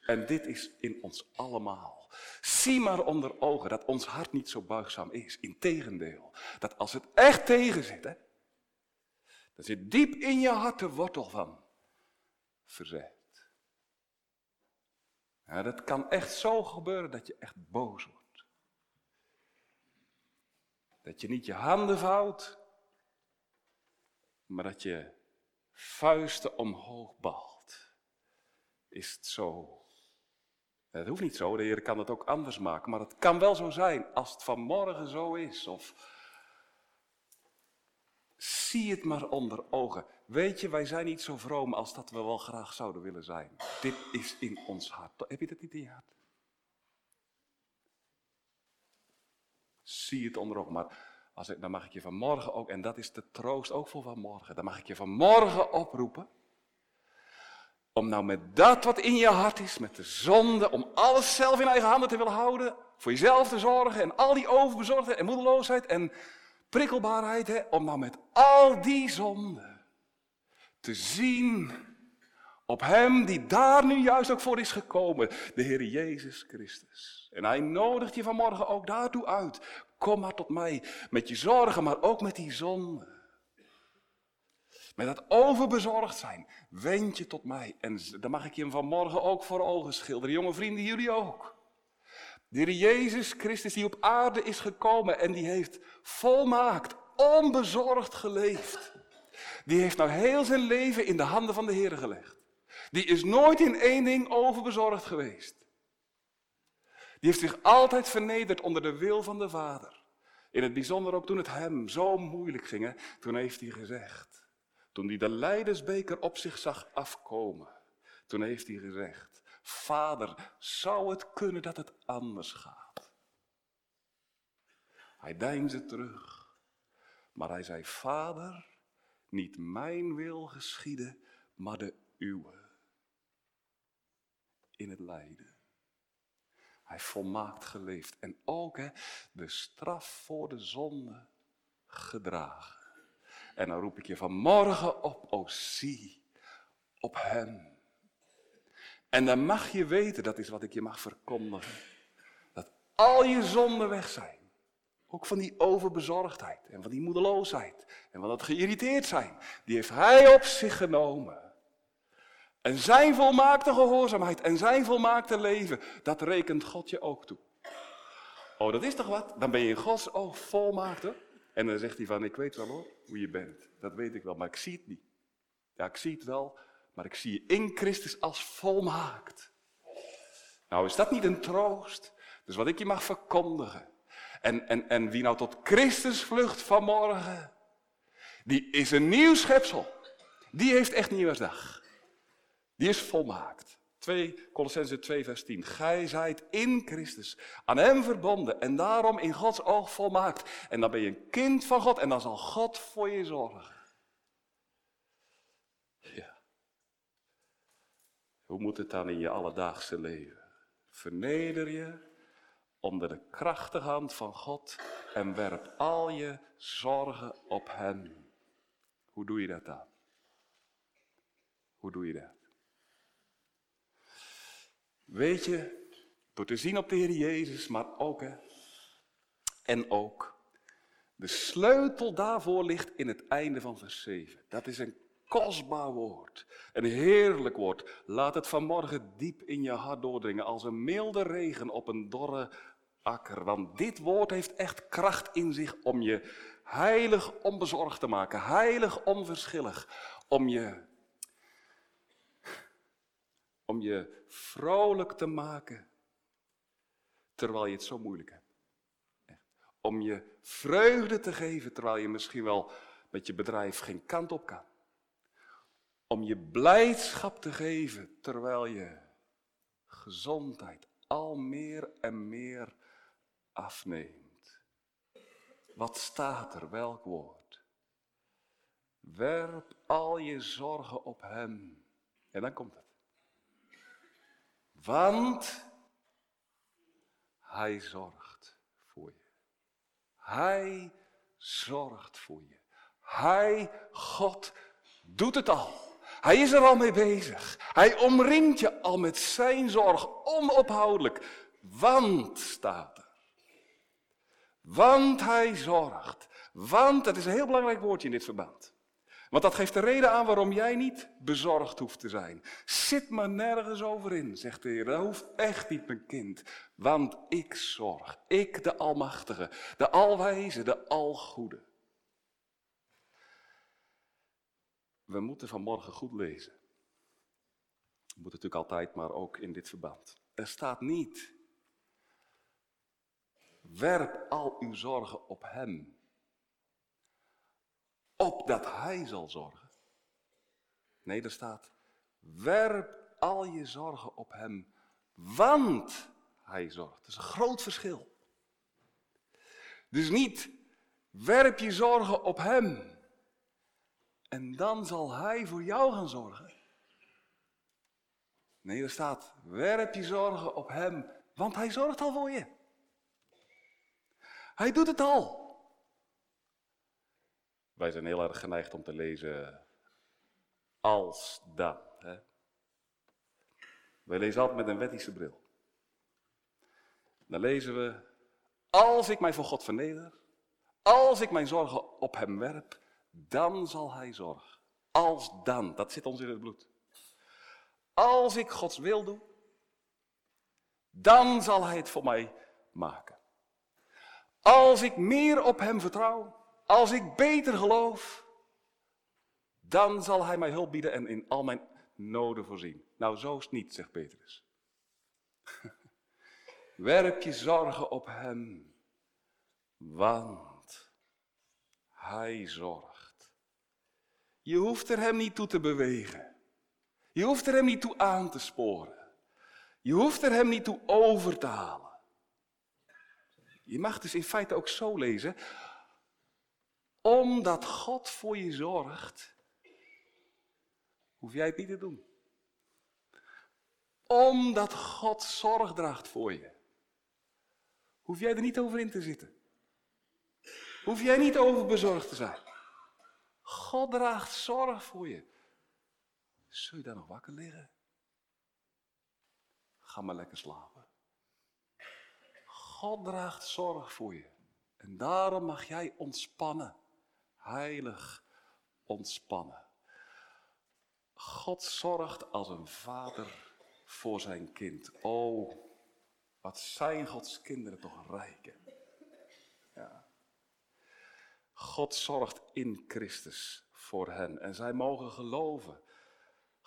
[0.00, 2.12] En dit is in ons allemaal.
[2.40, 5.40] Zie maar onder ogen dat ons hart niet zo buigzaam is.
[5.40, 8.14] Integendeel, dat als het echt tegen zit, hè,
[9.54, 11.64] dan zit diep in je hart de wortel van
[12.64, 13.16] verzet.
[15.46, 18.44] Ja, dat kan echt zo gebeuren dat je echt boos wordt.
[21.02, 22.58] Dat je niet je handen vouwt,
[24.46, 25.12] maar dat je
[25.72, 27.94] vuisten omhoog balt.
[28.88, 29.80] Is het zo?
[30.90, 33.54] Het hoeft niet zo, de Heer kan het ook anders maken, maar het kan wel
[33.54, 35.66] zo zijn als het vanmorgen zo is.
[35.66, 35.94] Of
[38.36, 40.06] zie het maar onder ogen.
[40.26, 43.56] Weet je, wij zijn niet zo vroom als dat we wel graag zouden willen zijn.
[43.80, 45.24] Dit is in ons hart.
[45.28, 46.14] Heb je dat niet in je hart?
[49.82, 50.72] Zie het onder ogen.
[50.72, 50.98] Maar
[51.34, 54.02] als ik, dan mag ik je vanmorgen ook, en dat is de troost ook voor
[54.02, 56.28] vanmorgen, dan mag ik je vanmorgen oproepen.
[57.92, 61.60] Om nou met dat wat in je hart is, met de zonde, om alles zelf
[61.60, 65.24] in eigen handen te willen houden, voor jezelf te zorgen en al die overbezorgdheid en
[65.24, 66.12] moedeloosheid en
[66.68, 69.75] prikkelbaarheid, hè, om nou met al die zonden
[70.86, 71.72] te zien
[72.66, 77.30] op Hem die daar nu juist ook voor is gekomen, de Heer Jezus Christus.
[77.32, 79.84] En Hij nodigt je vanmorgen ook daartoe uit.
[79.98, 83.14] Kom maar tot mij met je zorgen, maar ook met die zonde.
[84.94, 87.76] Met dat overbezorgd zijn, wend je tot mij.
[87.80, 90.34] En dan mag ik je hem vanmorgen ook voor ogen schilderen.
[90.34, 91.56] Jonge vrienden, jullie ook.
[92.48, 98.95] De Heer Jezus Christus die op aarde is gekomen en die heeft volmaakt, onbezorgd geleefd.
[99.66, 102.36] Die heeft nou heel zijn leven in de handen van de Heer gelegd.
[102.90, 105.56] Die is nooit in één ding overbezorgd geweest.
[107.20, 110.04] Die heeft zich altijd vernederd onder de wil van de Vader.
[110.50, 114.48] In het bijzonder ook toen het hem zo moeilijk ging, toen heeft hij gezegd,
[114.92, 117.82] toen hij de leidersbeker op zich zag afkomen,
[118.26, 123.12] toen heeft hij gezegd, Vader, zou het kunnen dat het anders gaat?
[125.18, 126.48] Hij deinsde terug,
[127.32, 128.75] maar hij zei, Vader,
[129.28, 131.18] niet mijn wil geschieden,
[131.54, 132.64] maar de uwe.
[134.76, 135.54] In het lijden.
[136.82, 138.88] Hij volmaakt geleefd en ook hè,
[139.32, 141.26] de straf voor de zonde
[141.86, 142.76] gedragen.
[143.54, 146.22] En dan roep ik je vanmorgen op, o zie,
[147.00, 147.76] op hem.
[149.08, 151.82] En dan mag je weten, dat is wat ik je mag verkondigen,
[152.52, 154.35] dat al je zonden weg zijn.
[155.08, 159.38] Ook van die overbezorgdheid en van die moedeloosheid en van dat geïrriteerd zijn.
[159.64, 161.46] Die heeft hij op zich genomen.
[162.60, 167.38] En zijn volmaakte gehoorzaamheid en zijn volmaakte leven, dat rekent God je ook toe.
[168.58, 169.34] Oh, dat is toch wat?
[169.38, 171.14] Dan ben je in Gods oog volmaakte.
[171.52, 173.68] En dan zegt hij van, ik weet wel hoor, hoe je bent.
[173.80, 175.00] Dat weet ik wel, maar ik zie het niet.
[175.76, 176.58] Ja, ik zie het wel,
[176.92, 179.52] maar ik zie je in Christus als volmaakt.
[180.68, 182.12] Nou, is dat niet een troost?
[182.44, 183.88] Dus wat ik je mag verkondigen.
[184.46, 187.52] En, en, en wie nou tot Christus vlucht vanmorgen,
[188.44, 189.94] die is een nieuw schepsel.
[190.50, 191.82] Die heeft echt nieuwsdag.
[192.76, 193.78] Die is volmaakt.
[193.98, 195.62] 2, Colossense 2, vers 10.
[195.62, 200.66] Gij zijt in Christus, aan Hem verbonden en daarom in Gods oog volmaakt.
[200.68, 203.74] En dan ben je een kind van God en dan zal God voor je zorgen.
[205.98, 206.38] Ja.
[208.44, 210.44] Hoe moet het dan in je alledaagse leven?
[210.90, 212.14] Verneder je
[212.86, 214.76] onder de krachtige hand van God
[215.14, 218.30] en werp al je zorgen op Hem.
[219.12, 219.84] Hoe doe je dat dan?
[221.78, 222.34] Hoe doe je dat?
[225.04, 225.88] Weet je,
[226.34, 228.34] door te zien op de Heer Jezus, maar ook, hè,
[229.62, 230.36] en ook,
[231.14, 234.44] de sleutel daarvoor ligt in het einde van vers 7.
[234.48, 234.96] Dat is een
[235.28, 238.02] kostbaar woord, een heerlijk woord.
[238.06, 242.50] Laat het vanmorgen diep in je hart doordringen als een milde regen op een dorre
[243.44, 249.04] Want dit woord heeft echt kracht in zich om je heilig onbezorgd te maken, heilig
[249.04, 249.88] onverschillig,
[250.28, 250.84] om je
[253.64, 255.88] om je vrolijk te maken
[257.34, 258.44] terwijl je het zo moeilijk hebt.
[259.80, 262.70] Om je vreugde te geven terwijl je misschien wel
[263.10, 264.64] met je bedrijf geen kant op kan.
[266.06, 268.98] Om je blijdschap te geven terwijl je
[269.86, 272.74] gezondheid al meer en meer
[273.56, 274.58] afneemt.
[275.74, 276.70] Wat staat er?
[276.70, 277.64] Welk woord?
[279.00, 281.84] Werp al je zorgen op Hem.
[282.30, 282.84] En dan komt het.
[284.72, 285.66] Want
[287.40, 289.30] hij zorgt voor je.
[290.16, 290.92] Hij
[291.36, 292.58] zorgt voor je.
[293.00, 294.52] Hij, God,
[295.02, 295.72] doet het al.
[296.20, 297.56] Hij is er al mee bezig.
[297.72, 301.46] Hij omringt je al met zijn zorg onophoudelijk.
[301.60, 302.95] Want staat.
[304.66, 306.28] Want hij zorgt.
[306.52, 308.74] Want, dat is een heel belangrijk woordje in dit verband.
[309.30, 312.42] Want dat geeft de reden aan waarom jij niet bezorgd hoeft te zijn.
[312.64, 314.84] Zit maar nergens over in, zegt de Heer.
[314.84, 316.42] Dat hoeft echt niet, mijn kind.
[316.74, 318.18] Want ik zorg.
[318.26, 321.64] Ik, de Almachtige, de Alwijze, de Algoede.
[325.04, 326.52] We moeten vanmorgen goed lezen.
[328.06, 330.22] We moeten natuurlijk altijd, maar ook in dit verband.
[330.34, 331.35] Er staat niet.
[333.68, 335.96] Werp al uw zorgen op Hem
[338.16, 339.70] opdat hij zal zorgen.
[341.02, 341.70] Nee, er staat,
[342.18, 344.72] werp al je zorgen op hem,
[345.14, 346.08] want
[346.42, 346.98] hij zorgt.
[346.98, 348.16] Dat is een groot verschil.
[349.88, 350.50] Dus niet,
[351.10, 352.98] werp je zorgen op hem
[354.28, 356.52] en dan zal hij voor jou gaan zorgen.
[358.60, 362.55] Nee, er staat, werp je zorgen op hem, want hij zorgt al voor je.
[364.56, 365.44] Hij doet het al.
[367.72, 369.66] Wij zijn heel erg geneigd om te lezen
[370.80, 371.78] als dan.
[371.98, 372.18] Hè?
[374.02, 375.44] Wij lezen altijd met een wettische bril.
[377.26, 378.00] Dan lezen we,
[378.70, 380.18] als ik mij voor God verneder,
[380.82, 382.80] als ik mijn zorgen op hem werp,
[383.10, 384.58] dan zal hij zorgen.
[384.90, 386.68] Als dan, dat zit ons in het bloed.
[387.94, 389.20] Als ik Gods wil doe,
[390.90, 392.32] dan zal hij het voor mij
[392.72, 393.15] maken.
[394.46, 396.36] Als ik meer op hem vertrouw,
[396.66, 398.26] als ik beter geloof,
[399.60, 401.60] dan zal hij mij hulp bieden en in al mijn
[401.94, 402.84] noden voorzien.
[402.96, 404.44] Nou, zo is het niet, zegt Petrus.
[406.76, 408.74] Werp je zorgen op hem,
[409.76, 410.92] want
[411.88, 413.32] hij zorgt.
[414.40, 416.36] Je hoeft er hem niet toe te bewegen.
[417.12, 419.12] Je hoeft er hem niet toe aan te sporen.
[419.80, 421.85] Je hoeft er hem niet toe over te halen.
[423.66, 425.36] Je mag dus in feite ook zo lezen.
[427.00, 429.34] Omdat God voor je zorgt,
[431.18, 432.04] hoef jij het niet te doen.
[434.06, 436.50] Omdat God zorg draagt voor je,
[438.02, 439.36] hoef jij er niet over in te zitten.
[440.84, 442.38] Hoef jij niet over bezorgd te zijn.
[443.40, 445.26] God draagt zorg voor je.
[446.48, 447.70] Zul je daar nog wakker liggen?
[449.80, 450.85] Ga maar lekker slapen.
[452.76, 454.26] God draagt zorg voor je.
[454.76, 456.76] En daarom mag jij ontspannen.
[457.36, 458.24] Heilig
[458.86, 459.62] ontspannen.
[461.14, 463.54] God zorgt als een vader
[463.84, 464.90] voor zijn kind.
[465.02, 465.56] Oh,
[466.40, 468.54] wat zijn Gods kinderen toch rijken.
[469.74, 470.08] Ja.
[471.52, 475.80] God zorgt in Christus voor hen en zij mogen geloven.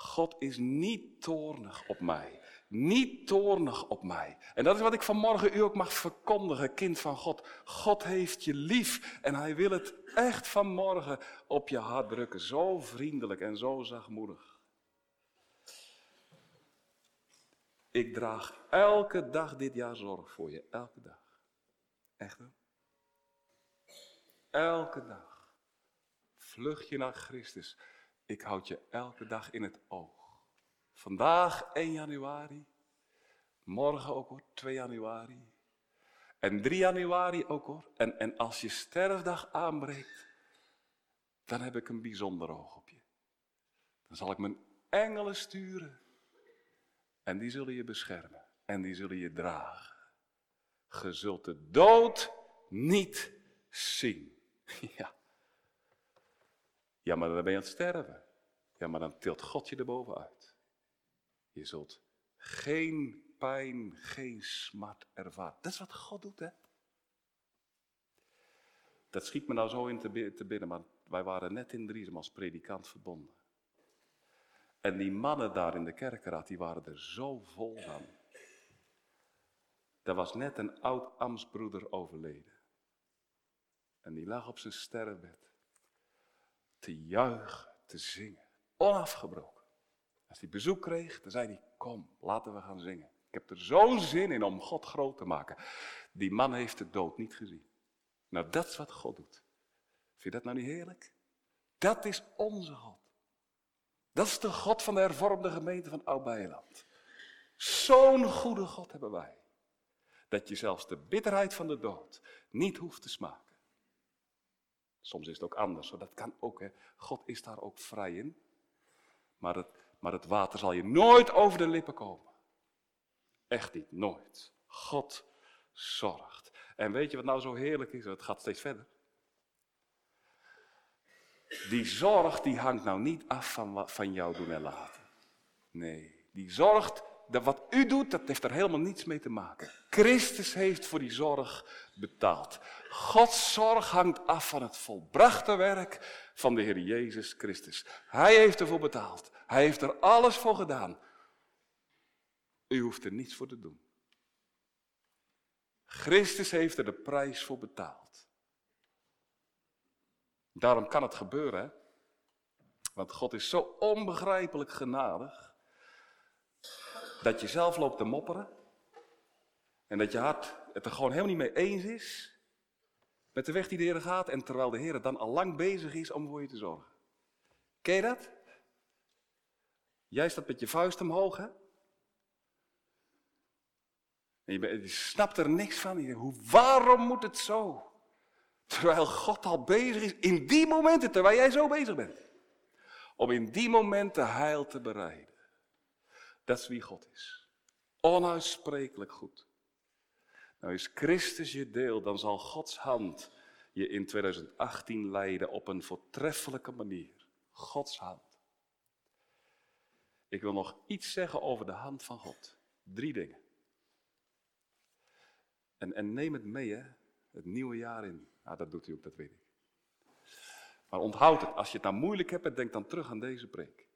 [0.02, 2.42] God is niet toornig op mij.
[2.68, 4.38] Niet toornig op mij.
[4.54, 7.48] En dat is wat ik vanmorgen u ook mag verkondigen, kind van God.
[7.64, 12.40] God heeft je lief en hij wil het echt vanmorgen op je hart drukken.
[12.40, 14.60] Zo vriendelijk en zo zachtmoedig.
[17.92, 20.64] Ik draag elke dag dit jaar zorg voor je.
[20.72, 21.42] Elke dag.
[22.18, 22.46] Echt hè?
[24.50, 25.54] Elke dag.
[26.36, 27.78] Vlucht je naar Christus.
[28.30, 30.44] Ik houd je elke dag in het oog.
[30.94, 32.66] Vandaag 1 januari.
[33.64, 35.52] Morgen ook hoor, 2 januari.
[36.40, 37.90] En 3 januari ook hoor.
[37.96, 40.28] En, en als je sterfdag aanbreekt,
[41.46, 43.00] dan heb ik een bijzonder oog op je.
[44.08, 44.58] Dan zal ik mijn
[44.90, 46.00] engelen sturen.
[47.24, 48.46] En die zullen je beschermen.
[48.66, 49.96] En die zullen je dragen.
[50.88, 52.32] Ge zult de dood
[52.70, 53.34] niet
[53.70, 54.34] zien.
[54.98, 55.19] Ja.
[57.10, 58.24] Ja, maar dan ben je aan het sterven.
[58.78, 60.56] Ja, maar dan tilt God je erbovenuit.
[61.52, 62.02] Je zult
[62.36, 65.58] geen pijn, geen smart ervaren.
[65.62, 66.48] Dat is wat God doet, hè?
[69.10, 70.00] Dat schiet me nou zo in
[70.36, 73.34] te binnen, maar wij waren net in Driesem als predikant verbonden.
[74.82, 78.06] En die mannen daar in de kerkraad, die waren er zo vol van.
[80.04, 82.54] Er was net een oud ambtsbroeder overleden.
[84.02, 85.49] En die lag op zijn sterrenbed.
[86.80, 88.44] Te juichen, te zingen.
[88.78, 89.64] Onafgebroken.
[90.28, 93.10] Als hij bezoek kreeg, dan zei hij, kom, laten we gaan zingen.
[93.28, 95.56] Ik heb er zo'n zin in om God groot te maken.
[96.12, 97.70] Die man heeft de dood niet gezien.
[98.30, 99.44] Nou, dat is wat God doet.
[100.18, 101.14] Vind je dat nou niet heerlijk?
[101.78, 103.00] Dat is onze God.
[104.12, 106.86] Dat is de God van de hervormde gemeente van Oud-Beiland.
[107.56, 109.38] Zo'n goede God hebben wij.
[110.30, 113.49] Dat je zelfs de bitterheid van de dood niet hoeft te smaken.
[115.02, 116.60] Soms is het ook anders, dat kan ook.
[116.60, 116.70] Hè.
[116.96, 118.42] God is daar ook vrij in.
[119.38, 119.68] Maar het,
[120.00, 122.32] maar het water zal je nooit over de lippen komen.
[123.48, 124.54] Echt niet, nooit.
[124.66, 125.26] God
[125.72, 126.52] zorgt.
[126.76, 128.06] En weet je wat nou zo heerlijk is?
[128.06, 128.88] Het gaat steeds verder.
[131.70, 135.02] Die zorg die hangt nou niet af van, van jou doen en laten.
[135.72, 139.72] Nee, die zorgt, dat wat u doet, dat heeft er helemaal niets mee te maken.
[139.90, 141.66] Christus heeft voor die zorg
[141.96, 142.60] betaald.
[142.90, 145.98] Gods zorg hangt af van het volbrachte werk
[146.34, 147.86] van de Heer Jezus Christus.
[148.08, 149.32] Hij heeft ervoor betaald.
[149.48, 151.00] Hij heeft er alles voor gedaan.
[152.68, 153.82] U hoeft er niets voor te doen.
[155.86, 158.28] Christus heeft er de prijs voor betaald.
[160.52, 161.70] Daarom kan het gebeuren, hè?
[162.94, 165.49] want God is zo onbegrijpelijk genadig,
[167.24, 168.50] dat je zelf loopt te mopperen
[169.88, 172.40] en dat je hart het er gewoon helemaal niet mee eens is
[173.32, 175.94] met de weg die de Heer gaat en terwijl de Heer dan al lang bezig
[175.94, 176.96] is om voor je te zorgen.
[177.82, 178.30] Ken je dat?
[180.08, 181.38] Jij staat met je vuist omhoog?
[181.38, 181.54] En
[184.46, 186.02] je, snapt er niks van.
[186.02, 187.92] Je hoe, waarom moet het zo?
[188.68, 192.32] Terwijl God al bezig is, in die momenten, terwijl jij zo bezig bent.
[193.16, 195.29] Om in die momenten heil te bereiden.
[196.50, 197.48] Dat is wie God is.
[198.00, 199.48] Onuitsprekelijk goed.
[200.60, 203.32] Nou is Christus je deel, dan zal Gods hand
[203.72, 207.26] je in 2018 leiden op een voortreffelijke manier.
[207.52, 208.40] Gods hand.
[210.28, 212.58] Ik wil nog iets zeggen over de hand van God.
[212.84, 213.40] Drie dingen.
[215.78, 216.84] En, en neem het mee, hè?
[217.32, 218.28] het nieuwe jaar in.
[218.44, 219.42] Nou, dat doet u ook, dat weet ik.
[220.90, 223.88] Maar onthoud het, als je het nou moeilijk hebt, denk dan terug aan deze preek.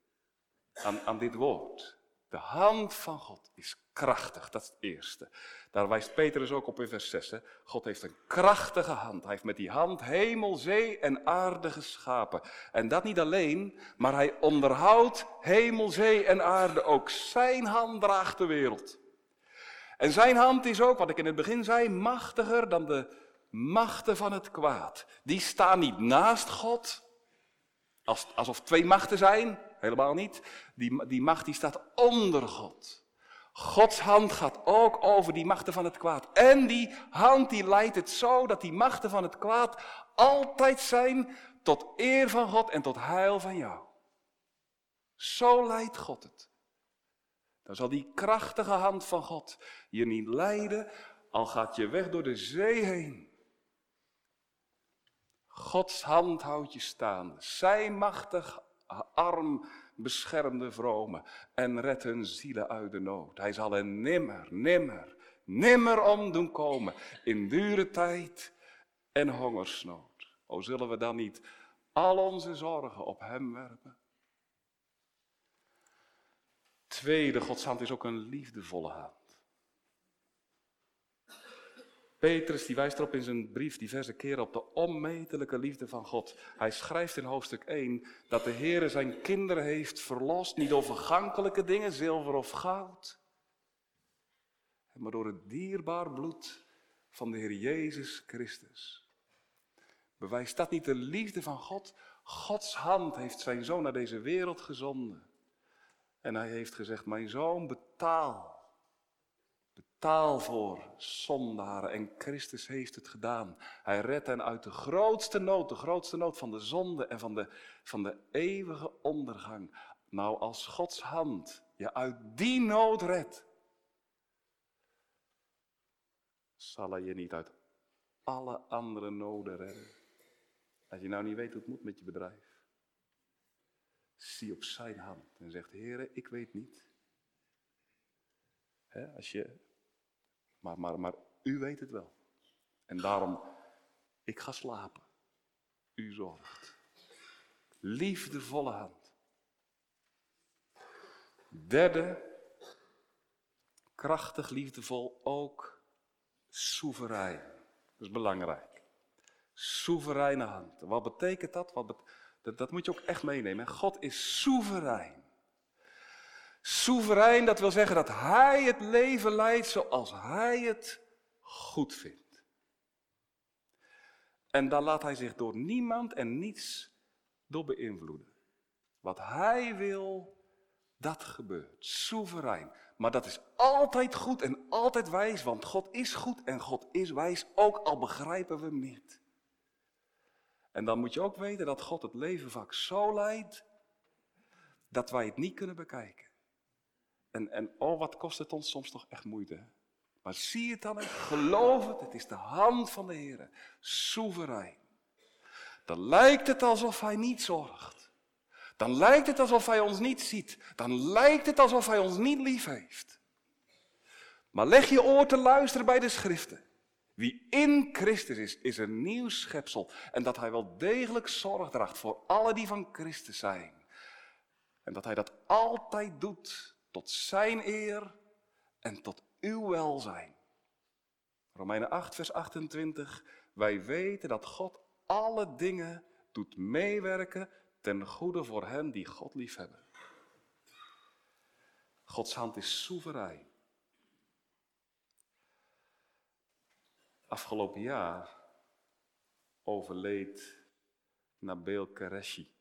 [0.74, 2.02] Aan, aan dit woord.
[2.34, 5.30] De hand van God is krachtig, dat is het eerste.
[5.72, 7.30] Daar wijst Petrus ook op in vers 6.
[7.30, 7.38] Hè?
[7.64, 9.22] God heeft een krachtige hand.
[9.22, 12.42] Hij heeft met die hand hemel, zee en aarde geschapen.
[12.72, 16.84] En dat niet alleen, maar hij onderhoudt hemel, zee en aarde.
[16.84, 18.98] Ook zijn hand draagt de wereld.
[19.98, 23.16] En zijn hand is ook, wat ik in het begin zei, machtiger dan de
[23.50, 25.06] machten van het kwaad.
[25.24, 27.04] Die staan niet naast God,
[28.36, 30.42] alsof twee machten zijn, helemaal niet.
[30.76, 33.06] Die, die macht die staat onder God.
[33.52, 36.30] Gods hand gaat ook over die machten van het kwaad.
[36.34, 39.84] En die hand die leidt het zo dat die machten van het kwaad
[40.16, 43.86] altijd zijn tot eer van God en tot heil van jou.
[45.16, 46.52] Zo leidt God het.
[47.64, 49.58] Dan zal die krachtige hand van God
[49.90, 50.92] je niet leiden,
[51.32, 53.32] al gaat je weg door de zee heen.
[55.48, 57.36] Gods hand houdt je staan.
[57.38, 58.62] Zijn machtig
[59.14, 59.66] arm
[59.96, 61.24] beschermde vromen
[61.54, 63.38] en red hun zielen uit de nood.
[63.38, 68.54] Hij zal hen nimmer, nimmer, nimmer om doen komen in dure tijd
[69.12, 70.34] en hongersnood.
[70.46, 71.42] O zullen we dan niet
[71.94, 73.98] al onze zorgen op hem werpen?
[76.88, 79.23] Tweede, Gods hand is ook een liefdevolle hand.
[82.24, 86.40] Petrus die wijst erop in zijn brief diverse keren op de onmetelijke liefde van God.
[86.58, 91.64] Hij schrijft in hoofdstuk 1 dat de Heer zijn kinderen heeft verlost, niet door vergankelijke
[91.64, 93.20] dingen, zilver of goud,
[94.92, 96.66] maar door het dierbaar bloed
[97.10, 99.08] van de Heer Jezus Christus.
[100.18, 101.96] Bewijst dat niet de liefde van God?
[102.24, 105.24] Gods hand heeft zijn zoon naar deze wereld gezonden.
[106.22, 108.53] En hij heeft gezegd, mijn zoon betaal
[110.04, 113.56] taal voor zondaren en Christus heeft het gedaan.
[113.60, 117.36] Hij redt hen uit de grootste nood, de grootste nood van de zonde en van
[117.36, 117.48] de,
[117.84, 119.92] van de eeuwige ondergang.
[120.10, 123.46] Nou, als Gods hand je uit die nood redt,
[126.56, 127.52] zal hij je niet uit
[128.24, 129.88] alle andere noden redden.
[130.88, 132.62] Als je nou niet weet hoe het moet met je bedrijf,
[134.16, 136.86] zie op zijn hand en zegt, Heer, ik weet niet.
[139.16, 139.72] als je
[140.64, 142.14] maar, maar, maar u weet het wel.
[142.86, 143.42] En daarom,
[144.24, 145.04] ik ga slapen.
[145.94, 146.76] U zorgt.
[147.80, 149.14] Liefdevolle hand.
[151.50, 152.32] Derde,
[153.96, 155.84] krachtig, liefdevol, ook
[156.50, 157.40] soeverein.
[157.98, 158.82] Dat is belangrijk.
[159.54, 160.82] Soevereine hand.
[160.82, 161.74] Wat betekent dat?
[161.74, 162.04] Wat
[162.42, 163.68] dat, dat moet je ook echt meenemen.
[163.68, 165.23] God is soeverein.
[166.66, 171.02] Soeverein, dat wil zeggen dat hij het leven leidt zoals hij het
[171.40, 172.44] goed vindt.
[174.50, 176.92] En dan laat hij zich door niemand en niets
[177.48, 178.34] door beïnvloeden.
[179.00, 180.38] Wat hij wil,
[180.98, 181.86] dat gebeurt.
[181.86, 182.72] Soeverein.
[182.98, 187.12] Maar dat is altijd goed en altijd wijs, want God is goed en God is
[187.12, 189.22] wijs, ook al begrijpen we niet.
[190.72, 193.66] En dan moet je ook weten dat God het leven vaak zo leidt
[194.90, 196.32] dat wij het niet kunnen bekijken.
[197.34, 199.66] En, en oh, wat kost het ons soms toch echt moeite.
[200.22, 204.78] Maar zie het dan geloof het, het is de hand van de Heer, soeverein.
[205.86, 208.12] Dan lijkt het alsof Hij niet zorgt.
[208.78, 210.58] Dan lijkt het alsof Hij ons niet ziet.
[210.76, 213.20] Dan lijkt het alsof Hij ons niet lief heeft.
[214.50, 216.64] Maar leg je oor te luisteren bij de schriften.
[217.14, 219.92] Wie in Christus is, is een nieuw schepsel.
[220.12, 223.74] En dat Hij wel degelijk zorg draagt voor alle die van Christus zijn.
[224.84, 228.16] En dat Hij dat altijd doet tot zijn eer
[228.80, 230.36] en tot uw welzijn.
[231.54, 233.24] Romeinen 8, vers 28.
[233.54, 237.50] Wij weten dat God alle dingen doet meewerken
[237.82, 239.86] ten goede voor hen die God liefhebben.
[242.04, 243.52] Gods hand is soeverein.
[247.28, 248.38] Afgelopen jaar
[249.64, 250.66] overleed
[251.40, 252.52] Nabil Qureshi,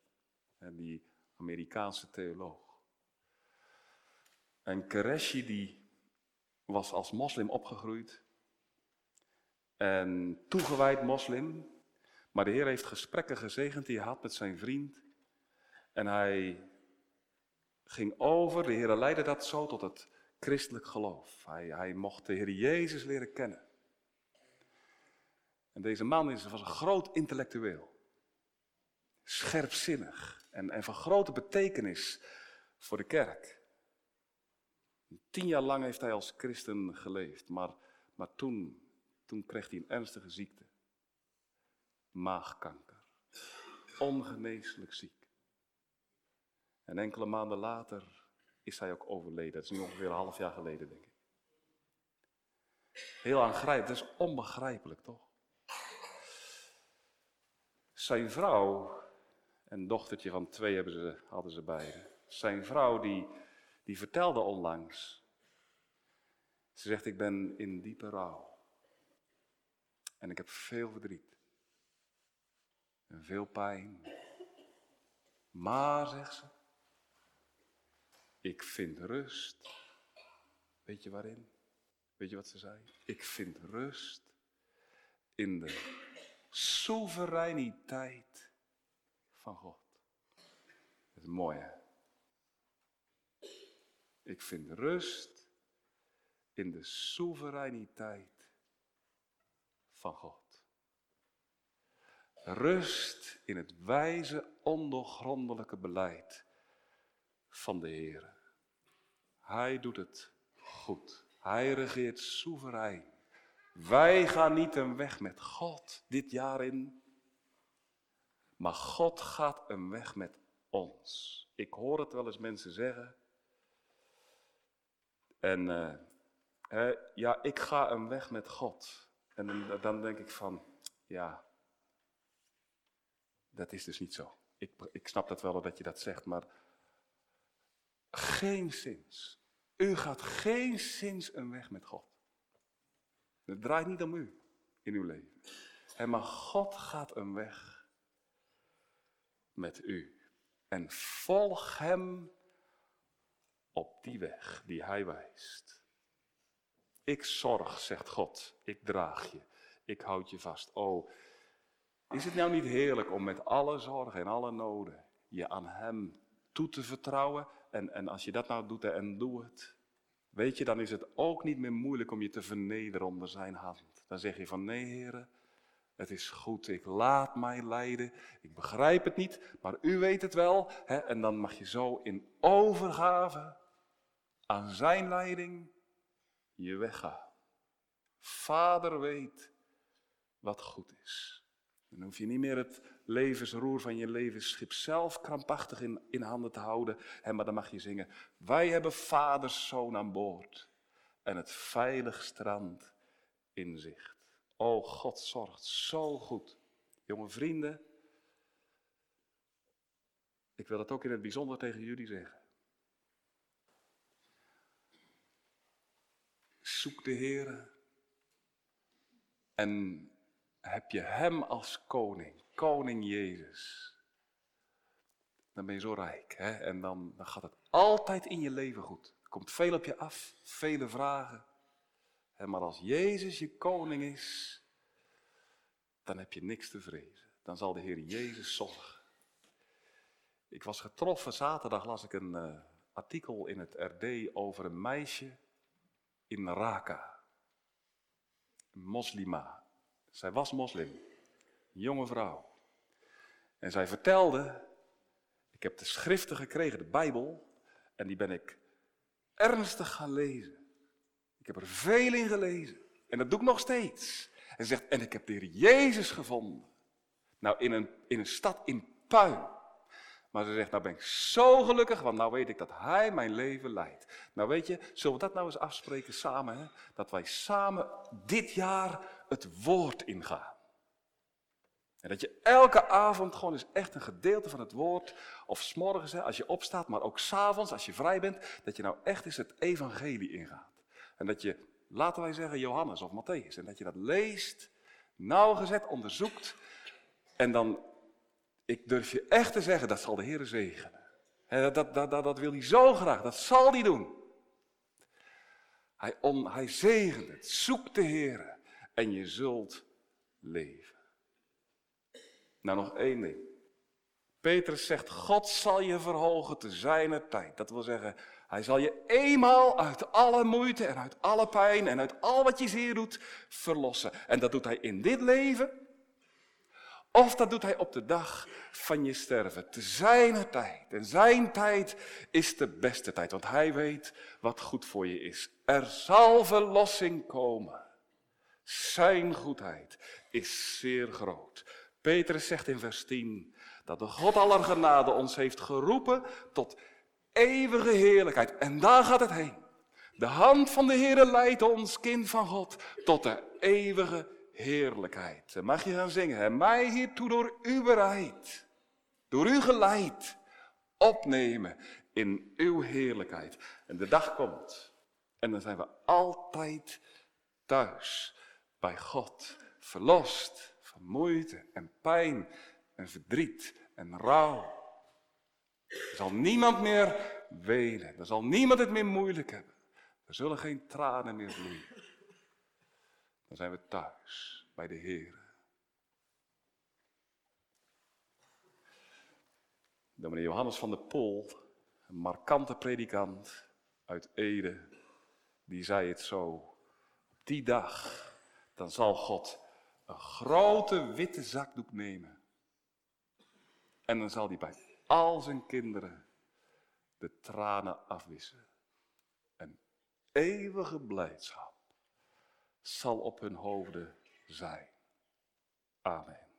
[0.58, 1.04] die
[1.36, 2.61] Amerikaanse theoloog.
[4.62, 5.90] En Qureshi die
[6.64, 8.22] was als moslim opgegroeid.
[9.76, 11.70] En toegewijd moslim.
[12.30, 15.00] Maar de Heer heeft gesprekken gezegend die hij had met zijn vriend.
[15.92, 16.68] En hij
[17.84, 20.08] ging over, de Heer leidde dat zo tot het
[20.40, 21.44] christelijk geloof.
[21.44, 23.62] Hij, hij mocht de Heer Jezus leren kennen.
[25.72, 27.90] En deze man was een groot intellectueel.
[29.24, 32.22] Scherpzinnig en, en van grote betekenis
[32.78, 33.61] voor de kerk.
[35.32, 37.74] Tien jaar lang heeft hij als christen geleefd, maar,
[38.14, 38.82] maar toen,
[39.24, 40.66] toen kreeg hij een ernstige ziekte.
[42.10, 43.04] Maagkanker.
[43.98, 45.28] Ongeneeslijk ziek.
[46.84, 48.26] En enkele maanden later
[48.62, 49.52] is hij ook overleden.
[49.52, 51.12] Dat is nu ongeveer een half jaar geleden, denk ik.
[53.22, 55.30] Heel aangrijpend, dat is onbegrijpelijk toch?
[57.92, 59.00] Zijn vrouw,
[59.64, 62.10] een dochtertje van twee hebben ze, hadden ze beide.
[62.26, 63.28] Zijn vrouw die,
[63.84, 65.21] die vertelde onlangs.
[66.72, 68.58] Ze zegt, ik ben in diepe rouw.
[70.18, 71.36] En ik heb veel verdriet.
[73.06, 74.06] En veel pijn.
[75.50, 76.44] Maar, zegt ze,
[78.40, 79.68] ik vind rust.
[80.84, 81.50] Weet je waarin?
[82.16, 82.80] Weet je wat ze zei?
[83.04, 84.22] Ik vind rust
[85.34, 86.00] in de
[86.50, 88.50] soevereiniteit
[89.36, 89.80] van God.
[91.14, 91.70] Dat is mooi hè?
[94.22, 95.31] Ik vind rust
[96.54, 98.48] in de soevereiniteit
[99.96, 100.62] van God.
[102.44, 106.46] Rust in het wijze, ondoorgrondelijke beleid
[107.48, 108.34] van de Heer.
[109.40, 111.26] Hij doet het goed.
[111.38, 113.04] Hij regeert soeverein.
[113.72, 117.02] Wij gaan niet een weg met God dit jaar in,
[118.56, 120.38] maar God gaat een weg met
[120.70, 121.40] ons.
[121.54, 123.16] Ik hoor het wel eens mensen zeggen.
[125.40, 125.94] En uh,
[127.14, 129.10] ja, ik ga een weg met God.
[129.34, 131.44] En dan, denk ik van, ja,
[133.50, 134.38] dat is dus niet zo.
[134.58, 136.46] Ik, ik snap dat wel dat je dat zegt, maar
[138.10, 139.40] geen zins.
[139.76, 142.06] U gaat geen zins een weg met God.
[143.44, 144.42] Het draait niet om u
[144.82, 145.42] in uw leven.
[145.96, 147.88] En maar God gaat een weg
[149.52, 150.20] met u.
[150.68, 152.30] En volg hem
[153.72, 155.81] op die weg die hij wijst.
[157.04, 158.60] Ik zorg, zegt God.
[158.64, 159.40] Ik draag je.
[159.84, 160.72] Ik houd je vast.
[160.72, 161.10] Oh,
[162.10, 166.20] is het nou niet heerlijk om met alle zorgen en alle noden je aan hem
[166.52, 169.76] toe te vertrouwen en, en als je dat nou doet en doe het,
[170.30, 173.54] weet je, dan is het ook niet meer moeilijk om je te vernederen onder zijn
[173.54, 174.04] hand.
[174.08, 175.28] Dan zeg je van nee heren,
[175.96, 180.34] het is goed, ik laat mij leiden, ik begrijp het niet, maar u weet het
[180.34, 180.70] wel.
[180.84, 180.96] Hè?
[180.96, 183.56] En dan mag je zo in overgave
[184.46, 185.70] aan zijn leiding
[186.54, 187.30] je weggaan.
[188.18, 189.52] Vader weet
[190.38, 191.44] wat goed is.
[191.88, 196.52] Dan hoef je niet meer het levensroer van je levensschip zelf krampachtig in, in handen
[196.52, 196.96] te houden.
[197.22, 200.68] En maar dan mag je zingen, wij hebben vaders zoon aan boord
[201.22, 202.92] en het veilig strand
[203.52, 204.16] in zicht.
[204.56, 206.58] O, God zorgt zo goed.
[207.04, 207.80] Jonge vrienden,
[210.54, 212.41] ik wil dat ook in het bijzonder tegen jullie zeggen.
[216.82, 217.70] Zoek de Heer
[219.54, 220.10] en
[220.60, 223.94] heb je Hem als koning, koning Jezus,
[225.52, 226.34] dan ben je zo rijk.
[226.36, 226.50] Hè?
[226.50, 229.14] En dan, gaat het altijd in je leven goed.
[229.22, 231.44] Er komt veel op je af, vele vragen.
[232.36, 234.60] Maar als Jezus je koning is,
[236.04, 237.28] dan heb je niks te vrezen.
[237.42, 239.00] Dan zal de Heer Jezus zorgen.
[240.48, 242.60] Ik was getroffen, zaterdag las ik een uh,
[242.92, 245.36] artikel in het RD over een meisje
[246.32, 247.20] in Raqqa.
[248.70, 249.62] Moslima.
[250.10, 252.60] Zij was moslim, een jonge vrouw.
[253.58, 254.68] En zij vertelde,
[255.52, 257.52] ik heb de schriften gekregen, de Bijbel,
[257.94, 258.58] en die ben ik
[259.34, 260.62] ernstig gaan lezen.
[261.38, 262.80] Ik heb er veel in gelezen.
[263.08, 264.30] En dat doe ik nog steeds.
[264.56, 266.64] En zegt, en ik heb de Jezus gevonden.
[267.38, 269.48] Nou, in een, in een stad in puin.
[270.32, 273.34] Maar ze zegt, nou ben ik zo gelukkig, want nou weet ik dat Hij mijn
[273.34, 274.06] leven leidt.
[274.32, 276.58] Nou weet je, zullen we dat nou eens afspreken samen?
[276.58, 276.64] Hè?
[276.94, 277.86] Dat wij samen
[278.26, 280.52] dit jaar het woord ingaan.
[282.00, 285.14] En dat je elke avond gewoon eens echt een gedeelte van het woord,
[285.46, 288.96] of s'morgens als je opstaat, maar ook s'avonds als je vrij bent, dat je nou
[289.02, 290.72] echt eens het evangelie ingaat.
[291.16, 291.56] En dat je,
[291.88, 294.70] laten wij zeggen, Johannes of Matthäus, en dat je dat leest,
[295.16, 296.56] nauwgezet onderzoekt,
[297.36, 297.78] en dan,
[298.64, 301.00] ik durf je echt te zeggen, dat zal de Heer zegenen.
[301.46, 304.20] dat, dat, dat, dat wil hij zo graag, dat zal hij doen.
[305.96, 307.46] Hij, on, hij zegent het.
[307.46, 308.58] Zoek de Heer
[308.94, 309.84] en je zult
[310.38, 310.96] leven.
[312.60, 313.36] Nou, nog één ding.
[314.40, 317.56] Petrus zegt, God zal je verhogen te zijner tijd.
[317.56, 318.14] Dat wil zeggen,
[318.48, 322.58] hij zal je eenmaal uit alle moeite en uit alle pijn en uit al wat
[322.58, 324.28] je zeer doet verlossen.
[324.28, 325.81] En dat doet hij in dit leven.
[327.12, 329.70] Of dat doet hij op de dag van je sterven.
[329.70, 330.92] Te zijn tijd.
[330.92, 331.96] En zijn tijd
[332.30, 333.30] is de beste tijd.
[333.30, 335.50] Want hij weet wat goed voor je is.
[335.64, 337.84] Er zal verlossing komen.
[338.62, 339.98] Zijn goedheid
[340.30, 341.64] is zeer groot.
[342.00, 343.54] Petrus zegt in vers 10
[343.84, 346.76] dat de God aller genade ons heeft geroepen tot
[347.32, 348.58] eeuwige heerlijkheid.
[348.58, 349.62] En daar gaat het heen.
[350.12, 355.62] De hand van de Heer leidt ons, kind van God, tot de eeuwige heerlijkheid.
[355.62, 356.50] Mag je gaan zingen, hè?
[356.50, 358.66] mij hiertoe door u bereid,
[359.28, 360.36] door u geleid,
[360.96, 361.76] opnemen
[362.12, 363.58] in uw heerlijkheid.
[363.86, 364.92] En de dag komt
[365.38, 367.00] en dan zijn we altijd
[367.66, 368.36] thuis
[368.80, 372.48] bij God, verlost van moeite en pijn
[372.94, 374.80] en verdriet en rouw.
[375.86, 377.16] Er zal niemand meer
[377.60, 378.18] wenen.
[378.18, 379.74] Er zal niemand het meer moeilijk hebben.
[380.26, 381.82] Er zullen geen tranen meer vloeien.
[383.52, 385.54] Dan zijn we thuis bij de Heer.
[390.14, 391.50] meneer Johannes van der Pol,
[392.06, 393.68] een markante predikant
[394.04, 394.88] uit Ede,
[395.64, 396.50] die zei het zo.
[396.50, 398.24] Op die dag,
[398.74, 399.60] dan zal God
[400.06, 402.42] een grote witte zakdoek nemen.
[404.04, 404.74] En dan zal hij bij
[405.06, 406.26] al zijn kinderen
[407.18, 408.66] de tranen afwissen.
[409.56, 409.78] Een
[410.32, 411.71] eeuwige blijdschap
[412.82, 414.14] zal op hun hoofden
[414.46, 414.88] zijn.
[416.02, 416.51] Amen.